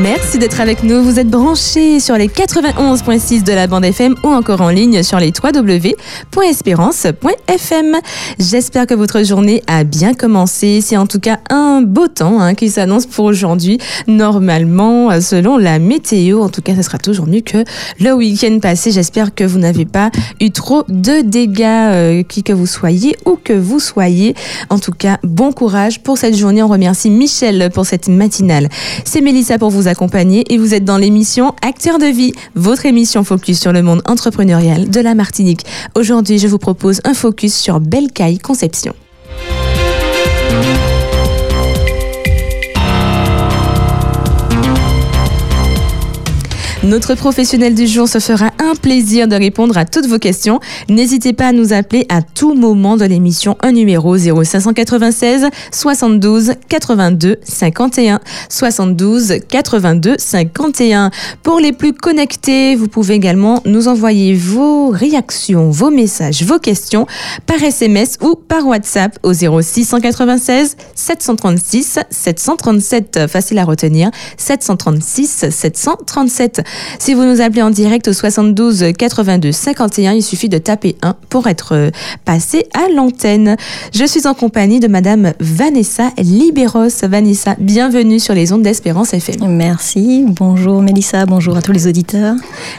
[0.00, 1.02] Merci d'être avec nous.
[1.02, 5.18] Vous êtes branchés sur les 91.6 de la bande FM ou encore en ligne sur
[5.18, 7.96] les www.espérance.fm.
[8.38, 10.80] J'espère que votre journée a bien commencé.
[10.82, 13.78] C'est en tout cas un beau temps hein, qui s'annonce pour aujourd'hui.
[14.06, 17.64] Normalement, selon la météo, en tout cas, ce sera toujours mieux que
[17.98, 18.92] le week-end passé.
[18.92, 23.36] J'espère que vous n'avez pas eu trop de dégâts, euh, qui que vous soyez ou
[23.42, 24.36] que vous soyez.
[24.70, 26.62] En tout cas, bon courage pour cette journée.
[26.62, 28.68] On remercie Michel pour cette matinale.
[29.04, 29.87] C'est Mélissa pour vous
[30.48, 34.90] et vous êtes dans l'émission Acteurs de vie, votre émission focus sur le monde entrepreneurial
[34.90, 35.64] de la Martinique.
[35.94, 38.94] Aujourd'hui, je vous propose un focus sur Belcaille Conception.
[46.88, 50.58] Notre professionnel du jour se fera un plaisir de répondre à toutes vos questions.
[50.88, 57.36] N'hésitez pas à nous appeler à tout moment de l'émission un numéro 0596 72 82
[57.42, 61.10] 51 72 82 51.
[61.42, 67.06] Pour les plus connectés, vous pouvez également nous envoyer vos réactions, vos messages, vos questions
[67.44, 73.26] par SMS ou par WhatsApp au 0696 736 737.
[73.28, 74.10] Facile à retenir.
[74.38, 76.62] 736 737.
[76.98, 81.14] Si vous nous appelez en direct au 72 82 51, il suffit de taper 1
[81.28, 81.90] pour être euh,
[82.24, 83.56] passé à l'antenne.
[83.94, 86.88] Je suis en compagnie de Madame Vanessa Liberos.
[87.02, 89.46] Vanessa, bienvenue sur les ondes d'Espérance FM.
[89.48, 90.24] Merci.
[90.28, 92.34] Bonjour Mélissa, bonjour à tous les auditeurs.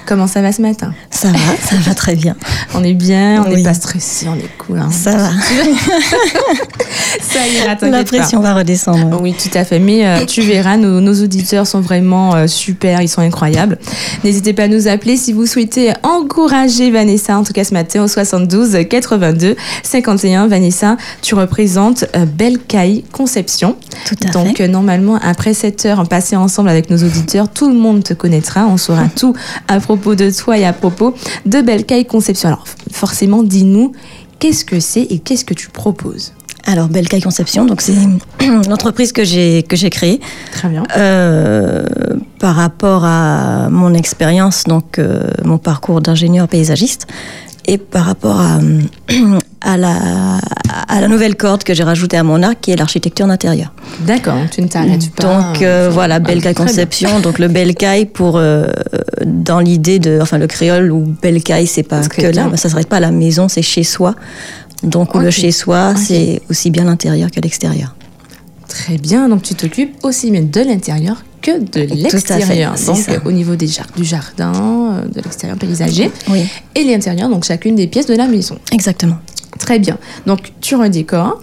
[0.05, 0.93] Comment ça va ce matin?
[1.09, 2.35] Ça va, ça va très bien.
[2.73, 4.79] On est bien, on n'est pas stressé, on est cool.
[4.79, 4.89] Hein.
[4.91, 5.29] Ça va.
[7.21, 9.21] ça ira, La pression va redescendre.
[9.21, 9.79] Oui, tout à fait.
[9.79, 13.77] Mais euh, tu verras, nos, nos, auditeurs sont vraiment euh, super, ils sont incroyables.
[14.23, 18.03] N'hésitez pas à nous appeler si vous souhaitez encourager Vanessa, en tout cas ce matin
[18.03, 20.47] au 72 82 51.
[20.47, 23.75] Vanessa, tu représentes euh, Belcaille Conception.
[24.05, 24.67] Tout à Donc fait.
[24.67, 28.67] normalement, après cette heure passée ensemble avec nos auditeurs, tout le monde te connaîtra.
[28.67, 29.33] On saura tout
[29.67, 31.13] à propos de toi et à propos
[31.45, 32.49] de Belcaille Conception.
[32.49, 33.93] Alors forcément, dis-nous,
[34.39, 36.33] qu'est-ce que c'est et qu'est-ce que tu proposes?
[36.65, 37.93] Alors, Belcaille Conception, donc c'est
[38.67, 40.19] l'entreprise que j'ai que j'ai créée.
[40.51, 40.83] Très bien.
[40.97, 41.83] Euh,
[42.39, 47.05] par rapport à mon expérience, donc euh, mon parcours d'ingénieur paysagiste,
[47.67, 48.59] et par rapport à,
[49.61, 50.39] à, la,
[50.87, 53.73] à la nouvelle corde que j'ai rajoutée à mon arc, qui est l'architecture d'intérieur.
[54.07, 55.23] D'accord, tu ne t'arrêtes pas.
[55.23, 57.19] Donc euh, voilà, Belcaille Conception.
[57.19, 58.67] Donc le Belcaille pour euh,
[59.25, 62.97] dans l'idée de, enfin le créole ou Belcaille, c'est pas que là, ça s'arrête pas
[62.97, 64.15] à la maison, c'est chez soi.
[64.81, 65.25] Donc okay.
[65.25, 65.99] le chez soi, okay.
[65.99, 67.95] c'est aussi bien l'intérieur que l'extérieur.
[68.69, 72.75] Très bien, donc tu t'occupes aussi bien de l'intérieur que de l'extérieur.
[72.85, 73.13] Donc ça.
[73.25, 76.45] au niveau des jar du jardin, de l'extérieur paysager oui.
[76.75, 78.57] et l'intérieur, donc chacune des pièces de la maison.
[78.71, 79.17] Exactement.
[79.57, 79.97] Très bien.
[80.25, 81.39] Donc tu redécores.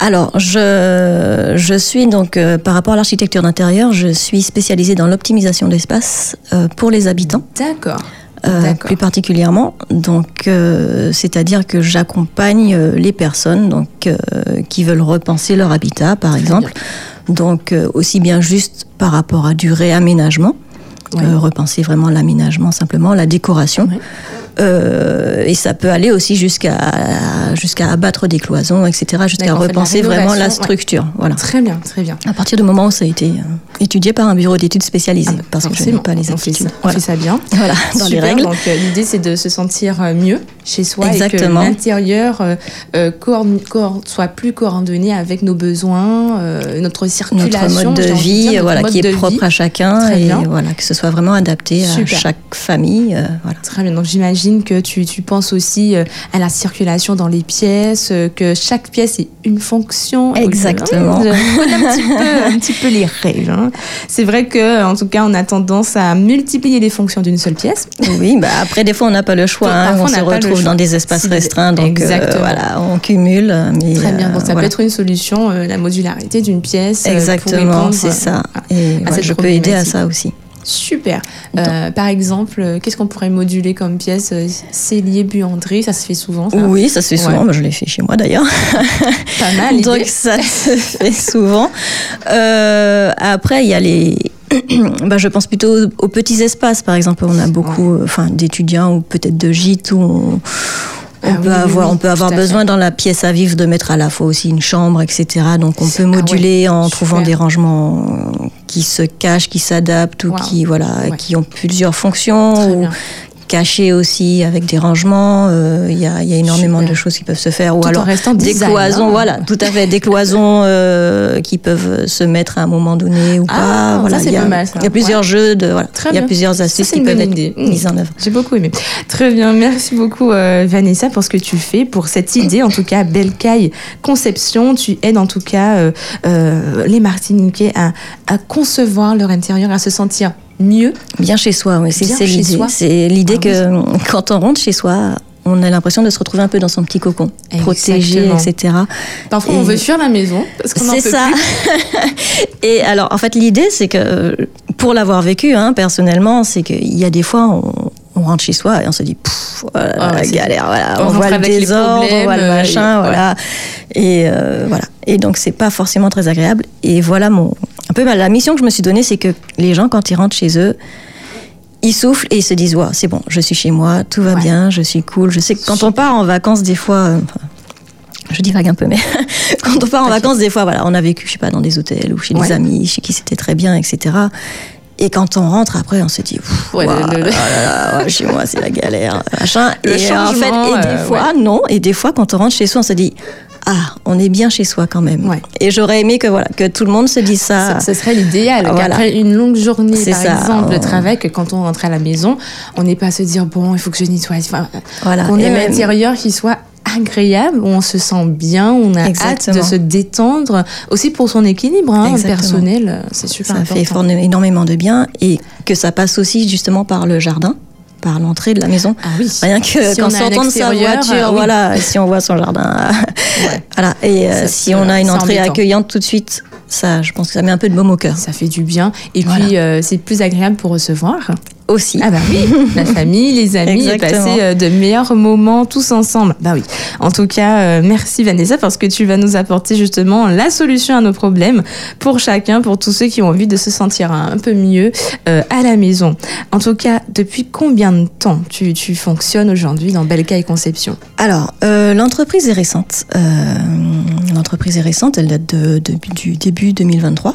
[0.00, 5.08] Alors, je, je suis donc, euh, par rapport à l'architecture d'intérieur, je suis spécialisée dans
[5.08, 7.42] l'optimisation d'espace euh, pour les habitants.
[7.58, 8.00] D'accord.
[8.46, 9.74] Euh, plus particulièrement.
[9.90, 14.08] Donc, euh, c'est-à-dire que j'accompagne euh, les personnes donc,
[14.68, 16.72] qui veulent repenser leur habitat, par Très exemple.
[17.26, 17.34] Bien.
[17.34, 20.54] Donc, aussi bien juste par rapport à du réaménagement,
[21.14, 21.22] Oui.
[21.34, 23.88] repenser vraiment l'aménagement, simplement la décoration.
[23.90, 23.98] Oui.
[24.60, 26.76] Euh, et ça peut aller aussi jusqu'à
[27.54, 31.06] jusqu'à abattre des cloisons, etc., jusqu'à la repenser vraiment la structure.
[31.16, 31.34] Voilà.
[31.36, 32.16] Très bien, très bien.
[32.26, 33.32] À partir du moment où ça a été euh,
[33.80, 36.36] étudié par un bureau d'études spécialisé, Ah bah, parce que je n'ai pas les on
[36.36, 36.70] fait ça, aptitudes.
[36.82, 37.40] on fait ça bien.
[37.52, 38.42] Voilà, dans les Super, règles.
[38.42, 41.62] Donc euh, l'idée c'est de se sentir mieux chez soi Exactement.
[41.62, 42.42] et que l'intérieur
[42.94, 43.10] euh,
[44.06, 46.40] soit plus coordonné avec nos besoins,
[46.80, 49.14] notre circulation, notre mode de vie, dire, voilà, qui est vie.
[49.16, 50.42] propre à chacun Très et bien.
[50.46, 52.18] voilà, que ce soit vraiment adapté Super.
[52.18, 53.16] à chaque famille.
[53.44, 53.58] voilà.
[53.62, 57.42] Très bien, donc j'imagine que tu, tu penses aussi euh, à la circulation dans les
[57.42, 60.34] pièces, euh, que chaque pièce ait une fonction.
[60.34, 61.22] Exactement.
[61.22, 63.50] Je un petit peu, un petit peu les règles.
[63.50, 63.70] hein.
[64.08, 67.54] C'est vrai que, en tout cas, on a tendance à multiplier les fonctions d'une seule
[67.54, 67.88] pièce.
[68.20, 70.34] Oui, bah après des fois on n'a pas le choix, hein, Parfois, on on se
[70.34, 72.38] retrouve dans des espaces restreints, donc euh, exactement.
[72.40, 73.54] voilà, on cumule.
[73.82, 74.60] Mais, Très bien, donc ça voilà.
[74.60, 77.06] peut être une solution, euh, la modularité d'une pièce.
[77.06, 78.42] Exactement, c'est ça.
[78.54, 80.32] à- Et à je peux aider à ça aussi.
[80.68, 81.22] Super.
[81.56, 84.30] Euh, par exemple, euh, qu'est-ce qu'on pourrait moduler comme pièce?
[84.32, 86.50] Euh, Cellier, buanderie, ça se fait souvent.
[86.50, 86.58] Ça?
[86.58, 87.54] Oui, ça se fait souvent, Ouais.
[87.54, 88.44] je l'ai fait chez moi d'ailleurs.
[89.40, 89.80] Pas mal.
[89.82, 91.70] Donc ça se fait souvent.
[92.30, 94.18] Euh, après, il y a les.
[95.06, 97.24] bah, je pense plutôt aux, aux petits espaces, par exemple.
[97.26, 100.40] On a beaucoup, enfin, d'étudiants ou peut-être de gîtes où on,
[101.30, 103.56] on peut oui, oui, avoir, oui, on peut avoir besoin dans la pièce à vivre
[103.56, 105.26] de mettre à la fois aussi une chambre, etc.
[105.58, 108.32] Donc on peut ah ouais, moduler en trouvant des rangements
[108.66, 110.36] qui se cachent, qui s'adaptent ou Wow.
[110.36, 111.16] qui voilà, Ouais.
[111.16, 112.86] qui ont plusieurs fonctions ou.
[113.48, 115.48] Caché aussi avec des rangements.
[115.50, 116.90] euh, Il y, a, y a énormément Super.
[116.90, 117.76] de choses qui peuvent se faire.
[117.76, 119.10] Ou Tout alors des design, cloisons, hein.
[119.10, 123.40] voilà, tout à fait, des cloisons euh, qui peuvent se mettre à un moment donné
[123.40, 123.54] ou Ah,
[123.94, 123.98] pas.
[124.02, 124.74] Voilà, c'est il y a, pas mal, ça.
[124.76, 127.32] il y a plusieurs jeux, de, voilà, il y a plusieurs astuces qui peuvent être
[127.32, 127.54] idée.
[127.56, 128.10] mises en œuvre.
[128.22, 128.70] J'ai beaucoup aimé.
[129.08, 132.62] Très bien, merci beaucoup euh, Vanessa pour ce que tu fais, pour cette idée.
[132.62, 133.70] En tout cas, Belle Caille
[134.02, 135.90] Conception, tu aides en tout cas
[136.24, 137.92] les Martiniquais à,
[138.26, 140.92] à concevoir leur intérieur, à se sentir mieux.
[141.18, 142.58] Bien chez soi, oui, c'est l'idée.
[142.68, 145.14] C'est l'idée Ah que quand on rentre chez soi,
[145.44, 147.30] on a l'impression de se retrouver un peu dans son petit cocon,
[147.62, 148.74] protégé, etc.
[149.30, 151.28] Parfois, on veut fuir la maison parce qu'on en C'est peut ça.
[151.32, 152.08] plus.
[152.68, 154.36] Et alors, en fait, l'idée, c'est que
[154.76, 157.90] pour l'avoir vécu, hein, personnellement, c'est qu'il y a des fois, on,
[158.20, 160.66] on rentre chez soi et on se dit, Pouf, voilà, Ah ouais, la c'est- galère,
[160.66, 163.34] voilà, on on, voit le désordre, on voit le machin, euh, et- voilà.
[163.94, 164.84] Et euh, voilà.
[165.06, 166.64] Et donc, c'est pas forcément très agréable.
[166.82, 167.54] Et voilà mon,
[167.90, 170.10] un peu ma- la mission que je me suis donnée, c'est que les gens, quand
[170.10, 170.76] ils rentrent chez eux,
[171.82, 174.34] ils soufflent et ils se disent, ouais, c'est bon, je suis chez moi, tout va
[174.34, 174.40] Ouais.
[174.40, 175.30] bien, je suis cool.
[175.30, 177.20] Je sais que quand on part en vacances, des fois, euh,
[178.30, 178.98] je divague un peu, mais
[179.62, 181.60] quand on part en vacances, des fois, voilà, on a vécu, je sais pas, dans
[181.60, 182.46] des hôtels ou chez Ouais.
[182.48, 184.14] des amis, chez qui c'était très bien, etc.
[185.00, 186.40] Et quand on rentre après, on se dit,
[186.74, 189.72] Ouais, le- ouah, le- le- oh là chez moi c'est la galère, machin.
[189.84, 192.54] Le et en fait, et des euh, fois, non, et des fois, quand on rentre
[192.56, 193.14] chez soi, on se dit,
[193.70, 195.28] ah, on est bien chez soi quand même.
[195.28, 195.42] Ouais.
[195.60, 197.78] Et j'aurais aimé que voilà, que tout le monde se dise ça.
[197.80, 198.64] Ce serait l'idéal.
[198.66, 198.88] Ah, voilà.
[198.88, 200.38] Qu'après une longue journée, par ça.
[200.38, 202.38] exemple, de On- travail, que quand on rentre à la maison,
[202.76, 204.36] on n'est pas à se dire bon, il faut que je nettoie.
[204.38, 204.66] Enfin,
[205.02, 205.24] Voilà.
[205.24, 206.56] ait un même- intérieur qui soit
[206.96, 209.58] agréable, où on se sent bien, où on a hâte Exactement.
[209.58, 213.74] de se détendre, aussi pour son équilibre hein, personnel, c'est super ça important.
[213.74, 217.56] fait for- énormément de bien et que ça passe aussi justement par le jardin,
[218.00, 218.94] par l'entrée de la maison.
[219.02, 219.28] Ah oui.
[219.42, 221.34] Rien que Si quand on sortant de sa voiture, euh, oui.
[221.34, 222.90] voilà, si on voit son jardin,
[223.44, 223.62] Ouais.
[223.76, 223.94] voilà.
[224.02, 227.28] Et euh, si on a une c'est entrée accueillante tout de suite, ça, je pense
[227.28, 228.16] que ça met un peu de baume au cœur.
[228.16, 228.92] Ça fait du bien.
[229.14, 229.44] Et Voilà.
[229.44, 231.30] puis, euh, c'est plus agréable pour recevoir.
[231.68, 232.00] Aussi.
[232.02, 236.34] Ah bah oui, la famille, les amis, et passer euh, de meilleurs moments tous ensemble.
[236.40, 236.62] Bah oui.
[236.98, 240.96] En tout cas, euh, merci Vanessa parce que tu vas nous apporter justement la solution
[240.96, 241.62] à nos problèmes
[241.98, 244.92] pour chacun, pour tous ceux qui ont envie de se sentir un, peu mieux
[245.28, 246.16] euh, à la maison.
[246.52, 250.96] En tout cas, depuis combien de temps tu, tu fonctionnes aujourd'hui dans Belka et Conception?
[251.18, 253.04] Alors, euh, l'entreprise est récente.
[254.68, 257.34] L'entreprise est récente, elle date de, de- du début 2023.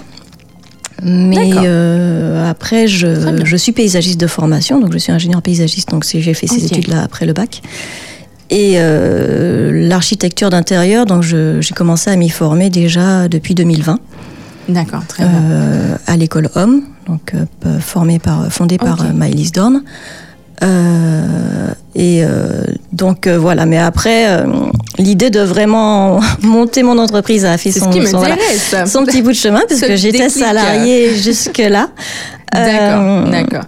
[1.02, 6.34] Mais euh, après, je, suis paysagiste de formation, donc je suis ingénieur paysagiste, donc j'ai
[6.36, 7.64] fait ces études-là après le bac.
[8.52, 13.98] Et euh, l'architecture d'intérieur, donc j'ai commencé à m'y former déjà depuis 2020
[14.70, 15.34] D'accord, très bien.
[15.34, 17.34] euh, à l'école Homme, donc
[17.80, 19.82] formée par, fondée par Maëlys Dorn.
[20.64, 24.44] Euh, et euh, donc euh, voilà, mais après,
[24.98, 28.38] l'idée de vraiment monter mon entreprise a fait son, voilà,
[29.06, 31.90] petit bout de chemin, parce Ce que j'étais salariée jusque-là.
[32.52, 33.64] D'accord, d'accord.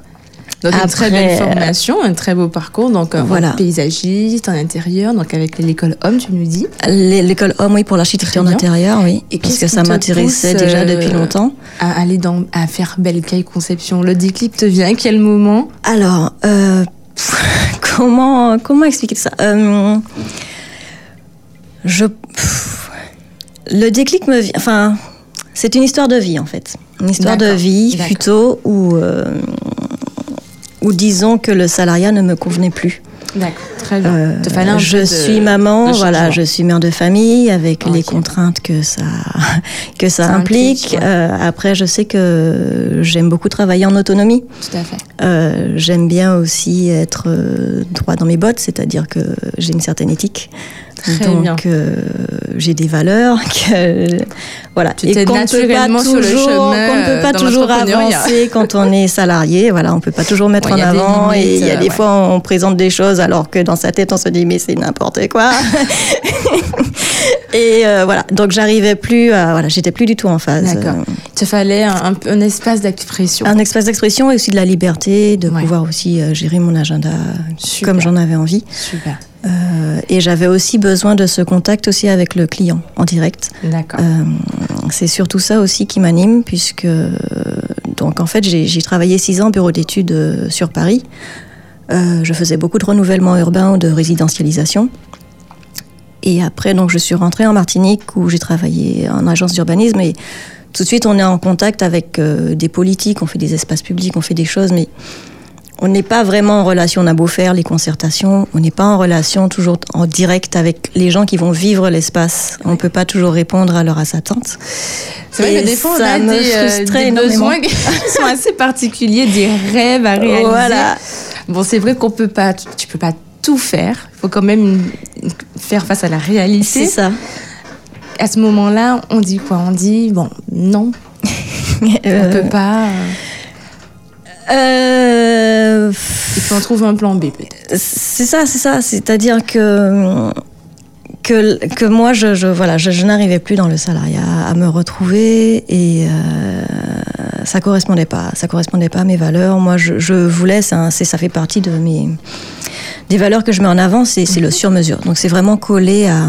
[0.71, 3.51] Donc une très belle formation, un très beau parcours, donc euh, Voilà.
[3.51, 6.67] paysagiste en intérieur, donc avec l'école Homme, tu nous dis.
[6.87, 8.57] l'é- L'école Homme, oui, pour l'architecture Très bien.
[8.57, 11.53] d'intérieur, oui, Et parce que ça m'intéressait déjà euh, depuis longtemps.
[11.79, 14.01] à aller dans, à faire Belle Caille Conception?
[14.01, 15.67] Le déclic te vient à quel moment?
[15.83, 16.83] Alors, euh,
[17.95, 19.31] comment, comment expliquer ça?
[19.41, 19.95] Euh,
[21.83, 22.05] Je.
[22.05, 22.89] pff,
[23.71, 24.51] le déclic me vient.
[24.55, 24.95] Enfin,
[25.53, 26.75] c'est une histoire de vie, en fait.
[27.01, 28.95] Une histoire de vie, plutôt, où,
[30.85, 33.01] où disons que le salariat ne me convenait plus.
[33.35, 34.13] D'accord, très bien.
[34.15, 38.01] Euh, un je de- suis maman, de voilà, je suis mère de famille avec les
[38.01, 39.01] contraintes que ça
[39.99, 41.01] que ça, Ça implique, implique.
[41.01, 41.05] ouais.
[41.05, 44.45] Euh, après, je sais que j'aime beaucoup travailler en autonomie.
[44.61, 44.95] Tout à fait.
[45.21, 47.27] Euh, J'aime bien aussi être
[47.91, 49.19] droit dans mes bottes, c'est-à-dire que
[49.57, 50.49] j'ai une certaine éthique.
[51.05, 51.95] Très Donc, euh,
[52.57, 53.39] j'ai des valeurs.
[53.55, 54.07] Que,
[54.75, 54.93] voilà.
[54.93, 58.49] Tu t'es qu'on ne peut pas toujours, chemin, ne peut pas euh, dans toujours avancer
[58.51, 59.71] quand on est salarié.
[59.71, 61.31] Voilà, on peut pas toujours mettre en avant.
[61.31, 61.89] limites, et il y a euh, des ouais.
[61.89, 64.75] fois, on présente des choses alors que dans sa tête, on se dit mais c'est
[64.75, 65.51] n'importe quoi.
[67.53, 68.25] et euh, voilà.
[68.31, 69.31] Donc, j'arrivais plus.
[69.31, 70.73] À, voilà, j'étais plus du tout en phase.
[70.73, 70.99] D'accord.
[70.99, 73.45] Euh, Il te fallait un, espace d'expression.
[73.45, 75.61] un espace d'expression et aussi de la liberté, de Ouais.
[75.61, 77.09] pouvoir aussi euh, gérer mon agenda
[77.57, 77.89] Super.
[77.93, 78.63] comme j'en avais envie.
[78.69, 79.17] Super.
[79.45, 83.51] Euh, et j'avais aussi besoin de ce contact aussi avec le client en direct.
[83.63, 83.99] D'accord.
[84.01, 84.23] Euh,
[84.91, 87.11] c'est surtout ça aussi qui m'anime, puisque euh,
[87.97, 91.03] donc en fait j'ai travaillé six ans en bureau d'études sur Paris.
[91.91, 94.89] Euh, je faisais beaucoup de renouvellement urbain ou de résidentialisation.
[96.23, 100.13] Et après donc je suis rentrée en Martinique où j'ai travaillé en agence d'urbanisme et
[100.73, 104.17] tout de suite on est en contact avec des politiques, on fait des espaces publics,
[104.17, 104.87] on fait des choses, mais
[105.81, 108.85] on n'est pas vraiment en relation, on a beau faire les concertations, on n'est pas
[108.85, 112.57] en relation toujours en direct avec les gens qui vont vivre l'espace.
[112.63, 114.57] On ne peut pas toujours répondre à leurs attentes.
[115.31, 117.75] C'est vrai et que des fois, on a des, euh, des besoins qui
[118.15, 120.43] sont assez particuliers, des rêves à réaliser.
[120.49, 120.95] Voilà.
[121.49, 124.09] Bon, c'est vrai qu'on peut pas, tu peux pas tout faire.
[124.15, 124.81] Il faut quand même
[125.59, 126.63] faire face à la réalité.
[126.65, 127.11] C'est ça.
[128.17, 129.57] À ce moment-là, on dit quoi?
[129.67, 130.91] On dit bon, non,
[131.81, 132.85] on Euh, peut pas.
[134.51, 134.94] euh,
[136.35, 137.55] Il faut en trouver un plan B peut-être.
[137.79, 138.81] C'est ça, c'est ça.
[138.81, 140.31] C'est-à-dire que,
[141.23, 144.67] que, que moi, je, je- voilà, je, je n'arrivais plus dans le salariat à me
[144.67, 146.63] retrouver et euh,
[147.45, 148.31] ça correspondait pas.
[148.35, 149.59] Ça correspondait pas à mes valeurs.
[149.59, 152.09] Moi, je, je voulais, un- c'est- ça fait partie de mes
[153.09, 154.97] des valeurs que je mets en avant, c'est le sur-mesure.
[155.05, 156.27] Donc, c'est vraiment collé à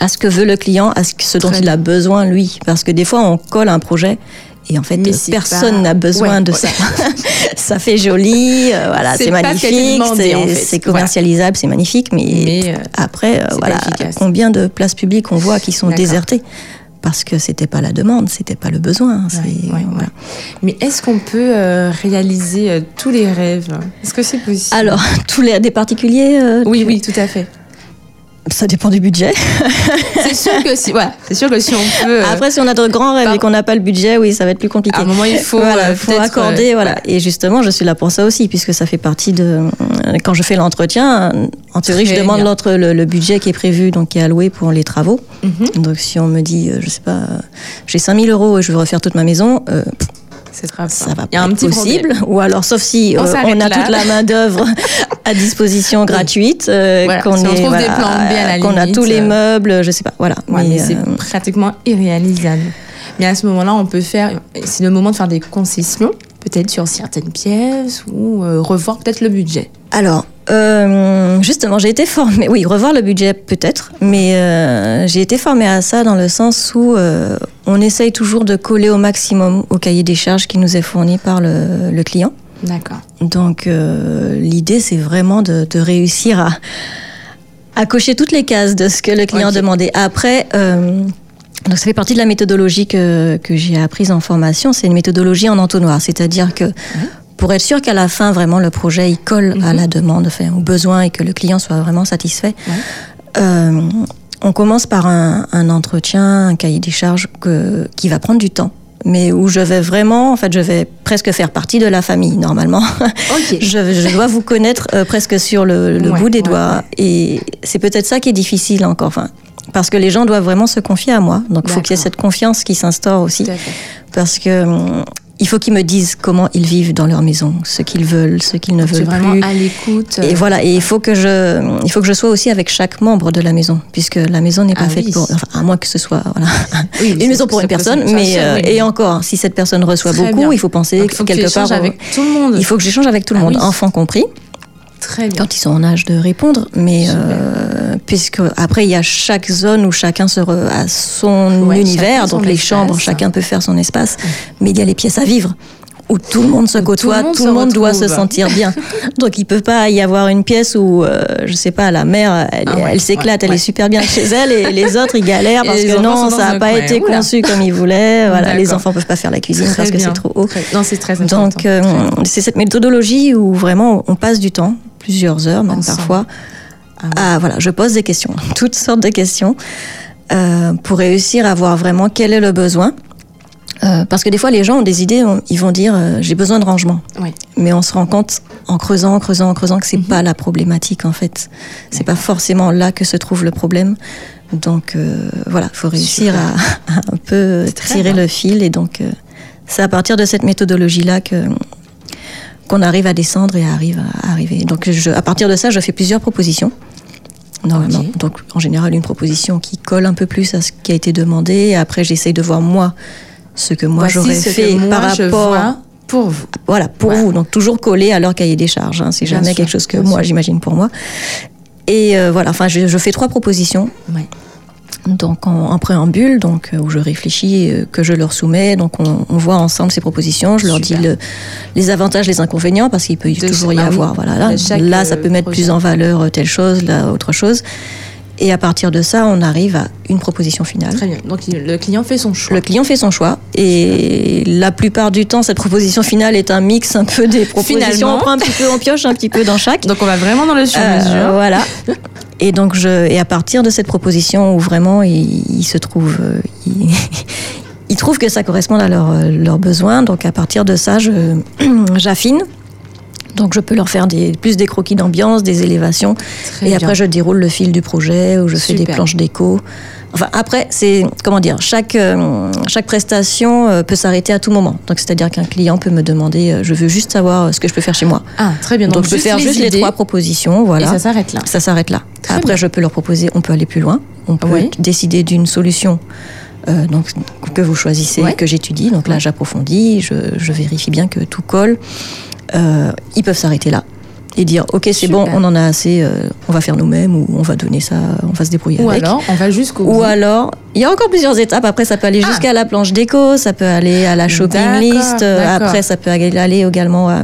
[0.00, 2.58] à ce que veut le client, à ce, dont Très il a besoin lui.
[2.66, 4.18] Parce que des fois, on colle un projet
[4.70, 4.98] et en fait,
[5.30, 6.58] personne n'a besoin Ouais, de ouais.
[6.58, 6.68] ça.
[7.56, 10.78] ça fait joli, euh, voilà, C'est magnifique, en c'est fait.
[10.80, 13.78] commercialisable, c'est magnifique, mais, Mais, euh, après, euh, voilà,
[14.16, 16.42] combien de places publiques on voit qui sont désertées
[17.02, 19.26] parce que c'était pas la demande, c'était pas le besoin.
[19.28, 20.02] c'est- Ouais, ouais, voilà.
[20.04, 20.06] ouais.
[20.62, 23.66] Mais est-ce qu'on peut euh, réaliser euh, tous les rêves?
[24.04, 24.76] Est-ce que c'est possible?
[24.76, 27.48] Alors, tous les des particuliers, euh, Oui, tu- oui, tout à fait.
[28.50, 29.32] Ça dépend du budget.
[30.22, 32.20] C'est sûr que si, voilà, c'est sûr que si on peut.
[32.20, 34.32] euh, Après, si on a de grands rêves et qu'on n'a pas le budget, oui,
[34.32, 34.98] ça va être plus compliqué.
[34.98, 36.96] À un moment, il faut, voilà, euh, faut accorder, euh, voilà.
[37.04, 39.44] Et justement, je suis là pour ça aussi, puisque ça fait partie de.
[39.44, 41.32] euh, Quand je fais l'entretien,
[41.74, 44.50] en théorie, je demande l'entre le, le budget qui est prévu, donc qui est alloué
[44.50, 45.20] pour les travaux.
[45.42, 47.20] mhm, Donc, si on me dit, je sais pas,
[47.86, 49.62] j'ai 5000 euros et je veux refaire toute ma maison,
[50.52, 52.08] ce sera ça va Il y a pas un être petit possible.
[52.10, 52.24] problème.
[52.34, 53.76] Ou alors, sauf si On euh, on a là.
[53.76, 54.66] toute la main d'œuvre
[55.24, 58.46] à disposition gratuite, euh, Voilà, qu'on si on est, trouve des voilà, plans B à
[58.46, 60.36] la qu'on a tous les euh, meubles, je sais pas, voilà.
[60.48, 62.62] Ouais, mais, c'est euh, pratiquement irréalisable.
[63.18, 64.40] Mais à ce moment-là, on peut faire.
[64.64, 69.28] C'est le moment de faire des concessions, peut-être sur certaines pièces ou revoir peut-être le
[69.28, 69.70] budget.
[69.90, 75.38] Alors, euh, justement, j'ai été formée, oui, revoir le budget peut-être, mais euh, j'ai été
[75.38, 79.64] formée à ça dans le sens où euh, on essaye toujours de coller au maximum
[79.70, 82.32] au cahier des charges qui nous est fourni par le, le client.
[82.62, 83.00] D'accord.
[83.20, 86.50] Donc, l'idée, c'est vraiment de, de réussir à,
[87.74, 89.90] à cocher toutes les cases de ce que le client demandait.
[89.94, 94.72] Après, donc ça fait partie de la méthodologie que, que j'ai apprise en formation.
[94.72, 96.64] C'est une méthodologie en entonnoir, c'est-à-dire que
[97.36, 99.76] pour être sûr qu'à la fin, vraiment, le projet il colle à Mhm.
[99.76, 102.54] la demande, enfin, au besoin et que le client soit vraiment satisfait.
[102.68, 102.74] Ouais.
[103.38, 103.80] euh,
[104.44, 108.50] on commence par un, un entretien, un cahier des charges que, qui va prendre du
[108.50, 108.72] temps,
[109.04, 112.36] mais où je vais vraiment, en fait, je vais presque faire partie de la famille
[112.36, 112.82] normalement.
[113.00, 113.58] Ok.
[113.60, 116.82] je, je dois vous connaître euh, presque sur le, le Ouais, bout des ouais, doigts,
[116.98, 119.06] et c'est peut-être ça qui est difficile encore.
[119.08, 119.28] Enfin,
[119.72, 121.98] parce que les gens doivent vraiment se confier à moi, donc il faut qu'il y
[121.98, 123.46] ait cette confiance qui s'instaure aussi,
[124.12, 125.04] parce que hum,
[125.42, 128.56] il faut qu'ils me disent comment ils vivent dans leur maison, ce qu'ils veulent, ce
[128.56, 129.42] qu'ils ne veulent vraiment plus.
[129.42, 130.20] à l'écoute.
[130.22, 132.68] Et euh, voilà, et il faut que je, il faut que je sois aussi avec
[132.70, 135.12] chaque membre de la maison, puisque la maison n'est pas Ah faite oui.
[135.12, 136.48] pour, enfin, à moins que ce soit, voilà,
[137.00, 140.22] Oui, une maison pour une personne, mais euh, et encore, si cette personne reçoit Très
[140.26, 140.52] beaucoup, bien.
[140.52, 142.54] il faut penser Donc, il faut que tu quelque part, échanges avec tout le monde.
[142.56, 144.24] il faut que j'échange avec tout le Ah monde, enfants compris,
[145.02, 145.36] Très bien.
[145.38, 149.50] quand ils sont en âge de répondre, mais euh, puisque après il y a chaque
[149.50, 152.66] zone où chacun se re- a son Ouais, univers, donc les espace.
[152.68, 154.16] chambres, chacun peut faire son espace,
[154.60, 155.54] mais il y a les pièces à vivre
[156.08, 158.74] où tout le monde se côtoie, tout tout le monde doit se sentir bien.
[159.18, 162.48] Donc il peut pas y avoir une pièce où, euh, je sais pas, la mère,
[162.52, 165.14] elle, Ah ouais, elle s'éclate, ouais, elle est super bien chez elle, et les autres
[165.14, 166.80] ils galèrent parce que non, ça n'a pas coin.
[166.82, 167.16] été Oula.
[167.16, 168.28] conçu comme ils voulaient.
[168.28, 170.46] Voilà, les enfants peuvent pas faire la cuisine Très parce que c'est trop haut.
[170.46, 171.44] Très- Non, c'est très important.
[171.48, 171.80] Donc, euh,
[172.24, 175.96] c'est cette méthodologie où vraiment on passe du temps, plusieurs heures même Ensemble.
[175.98, 176.26] parfois.
[177.16, 179.56] Ah à, voilà, je pose des questions, toutes sortes de questions,
[180.32, 182.92] euh, pour réussir à voir vraiment quel est le besoin.
[183.84, 186.18] Euh, parce que des fois, les gens ont des idées, on- ils vont dire euh,
[186.20, 187.00] j'ai besoin de rangement.
[187.56, 190.04] Mais on se rend compte en creusant, en creusant, en creusant que c'est Mhm.
[190.04, 191.50] pas la problématique en fait.
[191.90, 193.96] C'est pas forcément là que se trouve le problème.
[194.52, 194.96] Donc
[195.48, 198.22] voilà, faut réussir à, à un peu tirer bien.
[198.22, 199.00] le fil et donc
[199.66, 201.46] c'est à partir de cette méthodologie là que
[202.72, 204.64] qu'on arrive à descendre et arrive à arriver.
[204.64, 206.72] Donc je, à partir de ça, je fais plusieurs propositions.
[207.64, 208.02] Normalement.
[208.18, 211.12] Donc en général une proposition qui colle un peu plus à ce qui a été
[211.12, 211.74] demandé.
[211.74, 212.94] Après j'essaye de voir moi
[213.54, 215.76] ce que moi j'aurais fait moi, par rapport
[216.06, 216.46] pour vous.
[216.66, 217.32] voilà, pour vous.
[217.32, 219.02] Donc toujours collé à leur cahier des charges.
[219.02, 219.12] Hein.
[219.12, 220.88] C'est jamais sûr, quelque chose que moi j'imagine pour moi.
[221.86, 223.90] Et euh, voilà, enfin je, je fais trois propositions.
[224.14, 224.26] Ouais.
[225.06, 228.76] Donc en, en préambule, donc euh, où je réfléchis, euh, que je leur soumets.
[228.76, 230.58] Donc on, on voit ensemble ces propositions.
[230.58, 231.18] Je leur dis le-
[231.74, 234.14] les avantages, les inconvénients, parce qu'il peut y toujours y oui, avoir.
[234.14, 235.62] Voilà, là, là, ça euh, peut mettre projet.
[235.62, 237.62] plus en valeur telle chose, là autre chose.
[238.38, 240.94] Et à partir de ça, on arrive à une proposition finale.
[240.94, 241.18] Très bien.
[241.28, 242.56] Donc le client fait son choix.
[242.56, 246.60] Le client fait son choix et la plupart du temps, cette proposition finale est un
[246.60, 247.90] mix un peu des propositions.
[247.92, 248.16] Finalement.
[248.16, 249.86] On prend un petit peu, on pioche un petit peu dans chaque.
[249.86, 251.32] Donc on va vraiment dans le Euh, sur-mesure.
[251.32, 251.60] voilà.
[252.40, 256.18] Et donc je et à partir de cette proposition où vraiment ils, ils se trouvent,
[256.20, 256.88] euh, ils,
[257.88, 260.02] ils trouvent que ça correspond à leurs euh, leurs besoins.
[260.02, 261.36] Donc à partir de ça, je
[261.96, 262.42] j'affine.
[263.36, 266.14] Donc je peux leur faire des, plus des croquis d'ambiance, des élévations.
[266.14, 266.78] Très et bien.
[266.78, 269.60] après je déroule le fil du projet ou je fais des planches déco.
[270.14, 274.76] Enfin après c'est comment dire chaque euh, chaque prestation euh, peut s'arrêter à tout moment.
[274.86, 277.72] Donc c'est-à-dire qu'un client peut me demander euh, je veux juste savoir ce que je
[277.74, 278.22] peux faire chez moi.
[278.38, 278.88] Ah, très bien.
[278.88, 280.86] Donc, je peux faire juste les trois propositions, voilà.
[280.86, 281.40] Et ça s'arrête là.
[281.46, 282.02] Ça s'arrête là.
[282.22, 282.56] Très Après, bien.
[282.56, 284.00] je peux leur proposer, on peut aller plus loin.
[284.28, 284.70] On peut Oui.
[284.78, 285.98] décider d'une solution
[286.68, 287.06] euh, donc,
[287.54, 288.34] que vous choisissez, Ouais.
[288.34, 288.90] que j'étudie.
[288.90, 291.78] Donc là, j'approfondis, je, je vérifie bien que tout colle.
[292.54, 293.82] Euh, ils peuvent s'arrêter là
[294.36, 296.10] et dire ok c'est bon on en a assez euh,
[296.48, 299.02] on va faire nous-mêmes ou on va donner ça on va se débrouiller Ou avec
[299.04, 300.02] alors, on va jusqu'au ou bout.
[300.02, 301.66] alors, il y a encore plusieurs étapes.
[301.66, 302.28] Après, ça peut aller Ah.
[302.28, 305.20] jusqu'à la planche déco, ça peut aller à la shopping list.
[305.22, 305.44] euh.
[305.56, 307.22] Après, ça peut aller également à-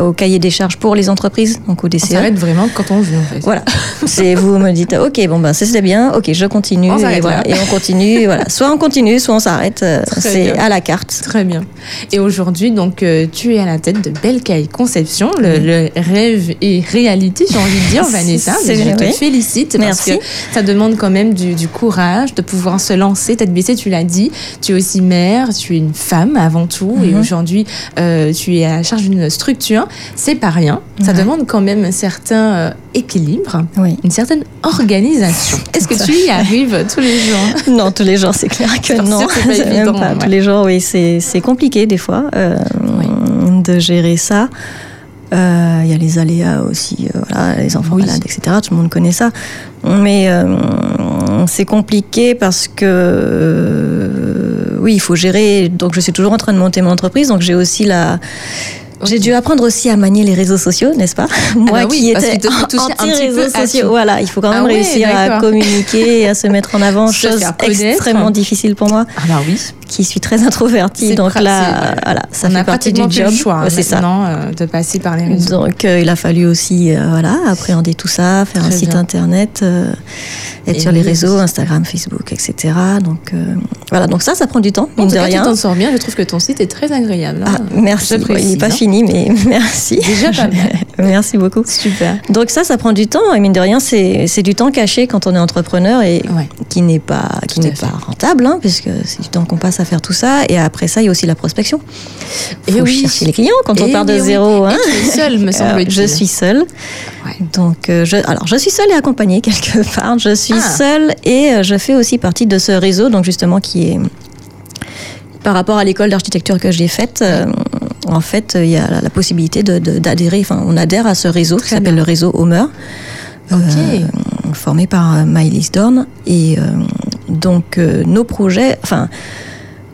[0.00, 2.06] au cahier des charges pour les entreprises, donc au On DCE.
[2.10, 3.40] s'arrête vraiment quand on veut, en fait.
[3.40, 3.62] Voilà.
[4.06, 7.42] C'est vous me dites, ok, bon ben c'était bien, ok, je continue On et, voilà,
[7.62, 8.48] on continue, voilà.
[8.48, 9.82] Soit on continue, soit on s'arrête.
[9.82, 11.14] euh, C'est à la carte.
[11.22, 11.62] Très bien.
[12.12, 15.30] Et aujourd'hui, donc, euh, tu es à la tête de Belcaille Conception.
[15.38, 18.54] Le, le rêve et réalité, j'ai envie de dire, Vanessa.
[18.66, 20.10] Je te félicite Merci.
[20.12, 23.74] parce que ça demande quand même du, du courage de pouvoir se lancer, tête baissée,
[23.76, 24.30] tu l'as dit.
[24.60, 26.96] Tu es aussi mère, tu es une femme avant tout.
[27.04, 27.20] Et Mhm.
[27.20, 27.66] aujourd'hui,
[27.98, 29.79] euh, tu es à la charge d'une structure.
[30.16, 30.80] C'est pas rien.
[31.02, 31.18] Ça Ouais.
[31.18, 33.96] demande quand même un certain euh, équilibre, Oui.
[34.04, 35.58] une certaine organisation.
[35.74, 37.46] Est-ce que tu y arrives tous les jours
[37.76, 39.26] Non, tous les jours, c'est clair que non.
[39.26, 40.12] pas évident, pas.
[40.12, 40.18] ouais.
[40.18, 42.56] Tous les jours, oui, c'est compliqué des fois euh,
[43.64, 44.48] de gérer ça.
[45.32, 48.02] Euh, Il y a les aléas aussi, euh, voilà, les enfants Oui.
[48.04, 48.56] malades, etc.
[48.62, 49.30] Tout le monde connaît ça.
[49.84, 54.10] Mais euh, c'est compliqué parce que,
[54.80, 55.68] oui, il faut gérer.
[55.68, 57.28] Donc, je suis toujours en train de monter mon entreprise.
[57.28, 58.18] Donc, j'ai aussi la.
[59.04, 61.26] J'ai dû apprendre aussi à manier les réseaux sociaux, n'est-ce pas
[61.56, 62.38] Moi bah oui, qui étais
[62.78, 66.46] anti-réseaux sociaux, voilà, il faut quand même Ah ouais, réussir à communiquer et à se
[66.46, 69.58] mettre en avant, Se chose extrêmement difficile pour moi, Ah bah oui.
[69.90, 71.14] Qui suis très introvertie.
[71.14, 73.30] Donc là, voilà, ça on fait a partie du job.
[73.32, 74.00] choix c'est ça.
[74.02, 75.66] euh, de passer par les réseaux.
[75.66, 79.00] Donc euh, il a fallu aussi euh, voilà, appréhender tout ça, faire un site bien.
[79.00, 79.92] internet, euh,
[80.66, 81.38] être Et sur les réseaux.
[81.38, 82.72] Instagram, Facebook, etc.
[83.02, 83.32] Donc
[83.90, 85.42] voilà, donc ça, ça prend du temps, En mine tout de cas, tu rien.
[85.42, 85.90] t'en sors bien.
[85.92, 87.42] Je trouve que ton site est très agréable.
[87.46, 87.64] Ah, hein.
[87.74, 88.14] merci.
[88.18, 88.70] J'apprécie, Ouais, il n'est pas hein.
[88.70, 89.96] fini, mais merci.
[89.96, 90.72] Déjà pas mal.
[90.98, 91.62] merci beaucoup.
[91.66, 92.16] Super.
[92.30, 95.06] Donc ça, ça prend du temps et mine de rien, c'est c'est du temps caché
[95.06, 96.48] quand on est entrepreneur et Ouais.
[96.68, 99.84] qui n'est pas qui n'est pas rentable, hein, puisque c'est du temps qu'on passe à
[99.84, 100.42] faire tout ça.
[100.48, 101.80] Et après ça, il y a aussi la prospection.
[102.68, 103.00] Il Et faut oui.
[103.00, 104.20] chercher les clients quand on Eh part de oui.
[104.20, 104.66] zéro.
[104.66, 104.76] Et hein.
[104.84, 105.90] tu es seule, me semble-t-il.
[105.90, 106.58] je suis seule.
[107.26, 107.36] Ouais.
[107.52, 110.18] Donc, euh, je, alors, je suis seule et accompagnée quelque part.
[110.18, 110.76] Je suis Ah.
[110.76, 113.98] seule et euh, je fais aussi partie de ce réseau, donc justement qui est
[115.42, 117.20] par rapport à l'école d'architecture que j'ai faite.
[117.22, 117.46] euh,
[118.06, 120.40] en fait, il y a la, possibilité d'adhérer.
[120.40, 122.64] Enfin, on adhère à ce réseau qui s'appelle le réseau Homer.
[123.52, 123.58] Ok.
[123.58, 123.98] euh,
[124.52, 126.06] formé par Maëlys Dorn.
[126.26, 126.62] Et euh,
[127.28, 129.08] donc, nos projets, enfin,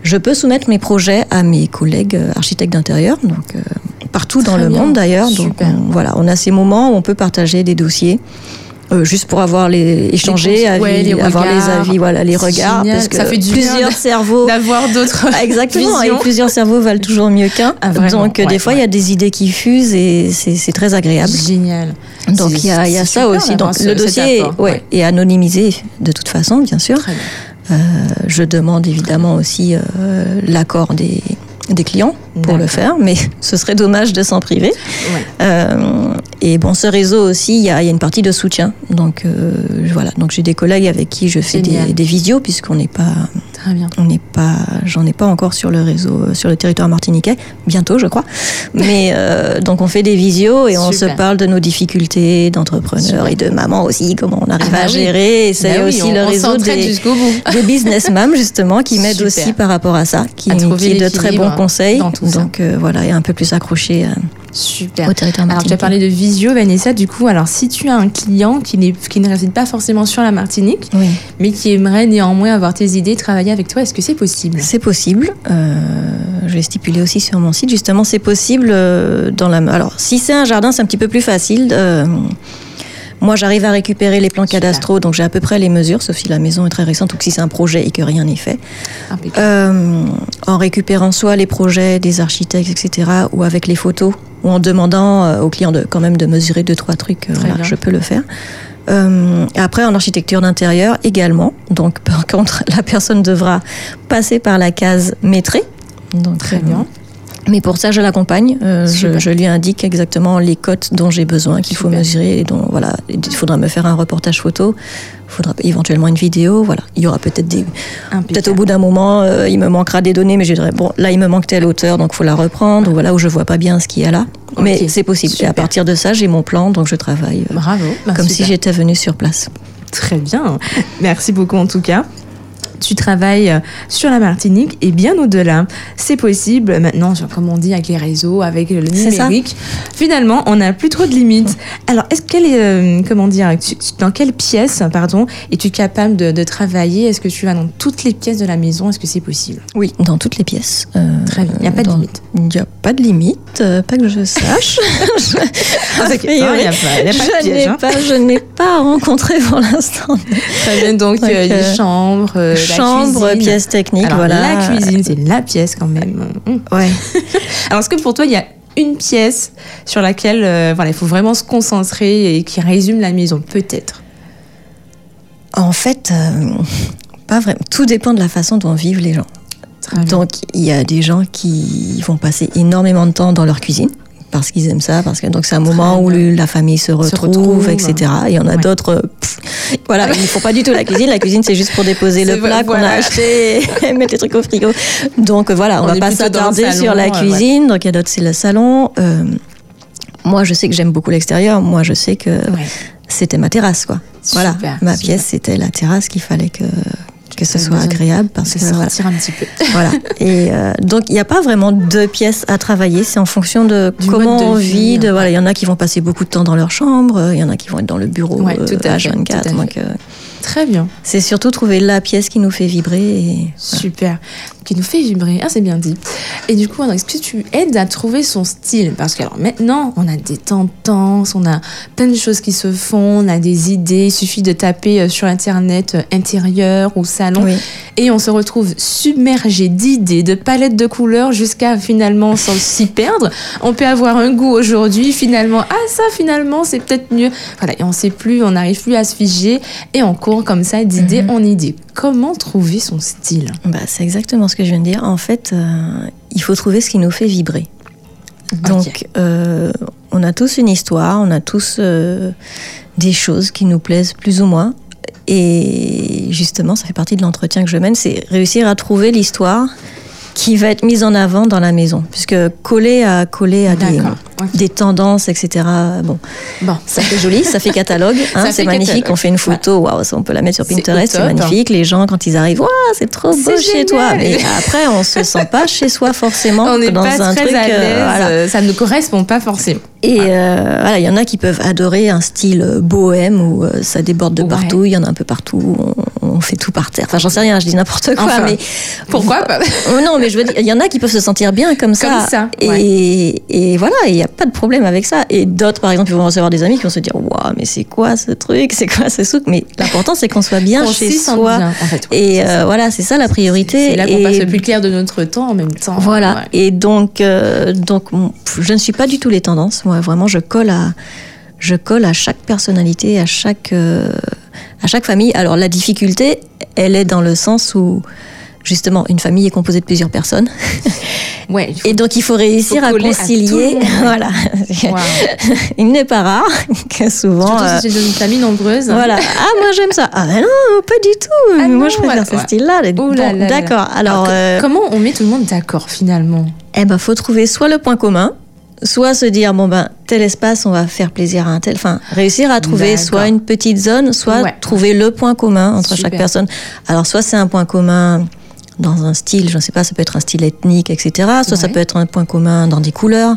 [0.06, 3.60] je peux soumettre mes projets à mes collègues euh, architectes d'intérieur, donc euh,
[4.12, 4.78] partout dans le bien.
[4.78, 5.30] monde d'ailleurs.
[5.30, 8.18] Donc, on- voilà, on a ces moments où on peut partager des dossiers.
[8.92, 11.80] euh, juste pour avoir les échanger, avis, ouais, les avoir les regards.
[11.80, 12.96] avis, voilà les regards, génial.
[12.98, 15.26] parce que Ça fait du plusieurs cerveaux D'avoir d'autres.
[15.34, 17.74] ah, Exactement, et plusieurs cerveaux valent toujours mieux qu'un.
[17.80, 20.94] Ah, Donc, ouais, des fois, il y a des idées qui fusent et c'est très
[20.94, 21.32] agréable.
[21.32, 21.94] Génial.
[22.28, 23.56] Donc, il y a, y ça aussi.
[23.56, 26.96] Donc, ce- le dossier apport, est anonymisé de toute façon, bien sûr.
[26.98, 27.20] Très bien.
[27.70, 27.74] Euh,
[28.26, 31.22] je demande évidemment aussi euh, l'accord des,
[31.70, 34.72] des clients pour le faire, mais ce serait dommage de s'en priver.
[35.12, 35.26] Ouais.
[35.42, 38.30] Euh, et bon, ce réseau aussi, il y a, il y a une partie de
[38.32, 38.72] soutien.
[38.90, 39.52] Donc euh,
[39.92, 41.88] voilà, donc j'ai des collègues avec qui je fais Génial.
[41.88, 43.14] des, des visios puisqu'on n'est pas,
[43.66, 43.88] Très bien.
[43.98, 47.36] on n'est pas, j'en ai pas encore sur le réseau, euh, sur le territoire martiniquais,
[47.66, 48.24] bientôt je crois.
[48.74, 53.26] Mais euh, donc on fait des visios et on se parle de nos difficultés d'entrepreneurs
[53.26, 54.92] et de maman aussi, comment on arrive Ah bah à oui.
[54.92, 55.48] gérer.
[55.48, 57.32] Et c'est Bah oui, aussi on- le on réseau des, jusqu'au bout.
[57.52, 61.32] des business justement qui m'aident aussi par rapport à ça, qui, qui est de très
[61.32, 61.98] bons conseils.
[61.98, 62.38] dans tout ça.
[62.40, 64.06] Donc euh, voilà, et un peu plus accroché
[64.56, 65.08] Super.
[65.08, 66.92] au territoire Alors, tu as parlé de visio, Vanessa.
[66.92, 70.22] Du coup, alors, si tu as un client qui, qui ne réside pas forcément sur
[70.22, 71.08] la Martinique, Oui.
[71.38, 74.58] mais qui aimerait néanmoins avoir tes idées, travailler avec toi, est-ce que c'est possible?
[74.62, 75.30] C'est possible.
[75.50, 75.74] Euh,
[76.46, 77.68] je vais stipuler aussi sur mon site.
[77.70, 79.58] Justement, c'est possible euh, dans la.
[79.72, 81.68] Alors, si c'est un jardin, c'est un petit peu plus facile.
[81.72, 82.06] Euh,
[83.20, 86.16] moi, j'arrive à récupérer les plans cadastraux, donc j'ai à peu près les mesures, sauf
[86.16, 88.24] si la maison est très récente ou que si c'est un projet et que rien
[88.24, 88.58] n'est fait.
[89.38, 90.04] Euh,
[90.46, 95.24] en récupérant soit les projets des architectes, etc., ou avec les photos, ou en demandant
[95.24, 97.90] euh, au client de, quand même de mesurer deux, trois trucs, euh, voilà, je peux
[97.90, 98.22] le faire.
[98.88, 101.52] Euh, après, en architecture d'intérieur également.
[101.70, 103.60] Donc, par contre, la personne devra
[104.08, 105.62] passer par la case métrée.
[106.14, 106.86] Donc, Très bien.
[107.48, 108.58] Mais pour ça, je l'accompagne.
[108.62, 112.40] Euh, je, je, lui indique exactement les cotes dont j'ai besoin, qu'il faut mesurer.
[112.40, 114.74] Et dont, voilà, il faudra me faire un reportage photo.
[115.28, 116.64] Il faudra éventuellement une vidéo.
[116.64, 117.64] Voilà, il y aura peut-être des.
[118.28, 120.92] Peut-être au bout d'un moment, euh, il me manquera des données, mais je dirais bon,
[120.96, 122.90] là, il me manque telle hauteur, donc il faut la reprendre.
[122.90, 124.26] Ou voilà, où je vois pas bien ce qu'il y a là.
[124.60, 125.34] Mais c'est possible.
[125.40, 127.44] Et à partir de ça, j'ai mon plan, donc je travaille.
[127.50, 127.84] Euh, Bravo.
[128.06, 129.48] Bah, comme si j'étais venue sur place.
[129.92, 130.58] Très bien.
[131.00, 132.04] Merci beaucoup en tout cas
[132.80, 135.66] tu travailles euh, sur la Martinique et bien au-delà.
[135.96, 139.56] C'est possible maintenant, comme on dit, avec les réseaux, avec le numérique.
[139.94, 141.56] Finalement, on n'a plus trop de limites.
[141.86, 143.50] Alors, est-ce qu'elle est, euh, comment dire,
[143.98, 147.08] dans quelle pièce, pardon, es-tu capable de, travailler?
[147.08, 148.90] Est-ce que tu vas dans toutes les pièces de la maison?
[148.90, 149.62] Est-ce que c'est possible?
[149.74, 150.86] Oui, dans toutes les pièces.
[150.94, 151.54] Euh, Très bien.
[151.58, 152.22] Il n'y a pas de limite.
[152.34, 154.78] Il n'y a pas de limite, pas que je sache.
[155.98, 157.66] Ah, il a, pas, piège.
[157.66, 157.76] Hein.
[158.06, 160.16] Je n'ai pas, rencontré pour l'instant.
[160.62, 162.32] Très bien, donc, donc les chambres chambre,
[163.38, 164.54] pièce technique, voilà.
[164.54, 166.28] La cuisine, c'est la pièce quand même.
[166.72, 166.90] Ouais.
[167.70, 168.44] Alors, est-ce que pour toi, il y a
[168.76, 169.52] une pièce
[169.84, 174.02] sur laquelle euh, voilà, il faut vraiment se concentrer et qui résume la maison, peut-être?
[175.54, 176.50] En fait, euh,
[177.26, 177.60] pas vraiment.
[177.70, 179.26] Tout dépend de la façon dont vivent les gens.
[180.08, 183.90] Donc, il y a des gens qui vont passer énormément de temps dans leur cuisine
[184.30, 187.68] parce qu'ils aiment ça, parce que donc c'est un moment où la famille se retrouve,
[187.68, 188.10] etc.
[188.26, 189.02] Et il y en a d'autres,
[189.86, 191.08] voilà, ils ne font pas du tout la cuisine.
[191.08, 193.60] La cuisine, c'est juste pour déposer le plat qu'on a acheté,
[193.96, 194.70] mettre les trucs au frigo.
[195.18, 197.66] Donc voilà, on, ne va pas s'attarder sur la cuisine.
[197.66, 198.90] Donc il y a d'autres, c'est le salon.
[198.98, 199.24] Euh,
[200.24, 201.60] moi, je sais que j'aime beaucoup l'extérieur.
[201.62, 202.40] Moi, je sais que
[203.08, 204.00] c'était ma terrasse, quoi.
[204.32, 206.64] voilà, ma pièce, c'était la terrasse qu'il fallait que
[207.36, 209.46] que ce soit agréable parce que sortir un petit peu.
[209.72, 209.90] voilà.
[210.18, 213.64] Et euh, donc il n'y a pas vraiment deux pièces à travailler, c'est en fonction
[213.64, 214.98] de comment on vit.
[214.98, 217.32] De, voilà, il y en a qui vont passer beaucoup de temps dans leur chambre,
[217.32, 219.76] il y en a qui vont être dans le bureau ouais, tout à 24 Donc,
[219.76, 219.84] euh,
[220.46, 220.86] Très bien.
[221.02, 223.02] C'est surtout trouver la pièce qui nous fait vibrer.
[223.02, 224.20] Et, Super
[224.66, 225.40] qui nous fait vibrer.
[225.42, 225.94] Ah, c'est bien dit.
[226.48, 228.92] Et du coup, est-ce que tu aides à trouver son style?
[228.96, 231.60] Parce que alors, maintenant, on a des tendances, on a
[231.94, 234.06] plein de choses qui se font, on a des idées.
[234.06, 237.46] Il suffit de taper euh, sur Internet euh, intérieur ou salon.
[237.96, 243.30] Et on se retrouve submergé d'idées, de palettes de couleurs jusqu'à finalement s'y perdre.
[243.62, 247.30] On peut avoir un goût aujourd'hui, finalement, ah ça finalement c'est peut-être mieux.
[247.58, 249.60] Voilà, et on sait plus, on n'arrive plus à se figer
[249.94, 251.30] et on court comme ça d'idée mhm.
[251.30, 251.74] en idée.
[251.94, 253.52] Comment trouver son style?
[253.64, 255.02] Bah, C'est exactement ce que je viens de dire.
[255.02, 257.66] En fait, euh, il faut trouver ce qui nous fait vibrer.
[258.52, 259.72] Donc, euh,
[260.12, 262.30] on a tous une histoire, on a tous euh,
[262.98, 264.74] des choses qui nous plaisent plus ou moins.
[265.26, 269.68] Et justement, ça fait partie de l'entretien que je mène, c'est réussir à trouver l'histoire
[270.36, 274.02] qui va être mise en avant dans la maison, puisque coller à coller à des,
[274.52, 275.64] des, tendances, etc.
[276.04, 276.18] Bon,
[276.60, 279.06] bon, ça fait joli, ça fait catalogue, hein, c'est magnifique.
[279.08, 281.70] On fait une photo, waouh, on peut la mettre sur Pinterest, c'est magnifique.
[281.70, 284.12] Les gens quand ils arrivent, waouh, c'est trop beau chez toi.
[284.14, 287.56] Mais après, on se sent pas chez soi forcément on dans pas un très truc.
[287.56, 288.48] À euh, voilà.
[288.48, 289.80] Ça ne correspond pas forcément.
[290.02, 293.64] Et euh, voilà, il y en a qui peuvent adorer un style euh, bohème où
[293.80, 294.84] ça déborde de partout.
[294.84, 295.76] Il y en a un peu partout.
[296.20, 297.06] On, fait tout par terre.
[297.08, 298.58] Enfin, j'en sais rien, je dis n'importe quoi, mais
[299.08, 299.58] pourquoi pas?
[300.04, 301.94] Non, mais je veux dire, il y en a qui peuvent se sentir bien comme
[301.94, 302.08] ça.
[302.08, 302.48] Comme ça.
[302.60, 305.24] Et, et voilà, il n'y a pas de problème avec ça.
[305.30, 307.64] Et d'autres, par exemple, ils vont recevoir des amis qui vont se dire, waouh, mais
[307.64, 308.72] c'est quoi ce truc?
[308.72, 309.44] C'est quoi ce souk?
[309.46, 311.58] Mais l'important, c'est qu'on soit bien chez soi.
[311.62, 313.90] en fait, et euh, voilà, c'est ça la priorité.
[313.90, 315.96] C'est là qu'on passe le plus clair de notre temps en même temps.
[315.98, 316.44] Voilà.
[316.52, 317.22] Et donc,
[317.74, 318.04] donc,
[318.60, 319.84] je ne suis pas du tout les tendances.
[319.84, 320.92] Moi, vraiment, je colle à,
[321.58, 324.12] je colle à chaque personnalité, à chaque, euh,
[324.82, 325.32] à chaque famille.
[325.34, 326.40] Alors la difficulté,
[326.74, 328.02] elle est dans le sens où
[328.66, 330.48] justement, une famille est composée de plusieurs personnes.
[331.48, 333.78] Ouais, et donc il faut réussir à concilier.
[334.02, 334.30] voilà.
[335.78, 336.48] il n'est pas rare
[336.90, 337.58] que souvent.
[337.58, 338.86] Surtout si dans une famille nombreuse.
[338.86, 339.16] Voilà.
[339.16, 340.10] Ah moi j'aime ça.
[340.12, 341.60] Ah non, pas du tout.
[341.60, 342.90] Ah moi je préfère ce style-là.
[342.92, 343.86] Bon, d'accord.
[343.94, 346.46] Alors, euh, comment on met tout le monde d'accord finalement?
[346.74, 348.32] Eh ben faut trouver soit le point commun
[348.82, 351.98] soit se dire bon ben tel espace on va faire plaisir à un tel enfin
[352.10, 356.46] réussir à trouver soit une petite zone soit trouver le point commun entre chaque personne
[356.86, 358.26] alors soit c'est un point commun
[358.78, 361.56] dans un style je ne sais pas ça peut être un style ethnique etc soit
[361.56, 363.36] ça peut être un point commun dans des couleurs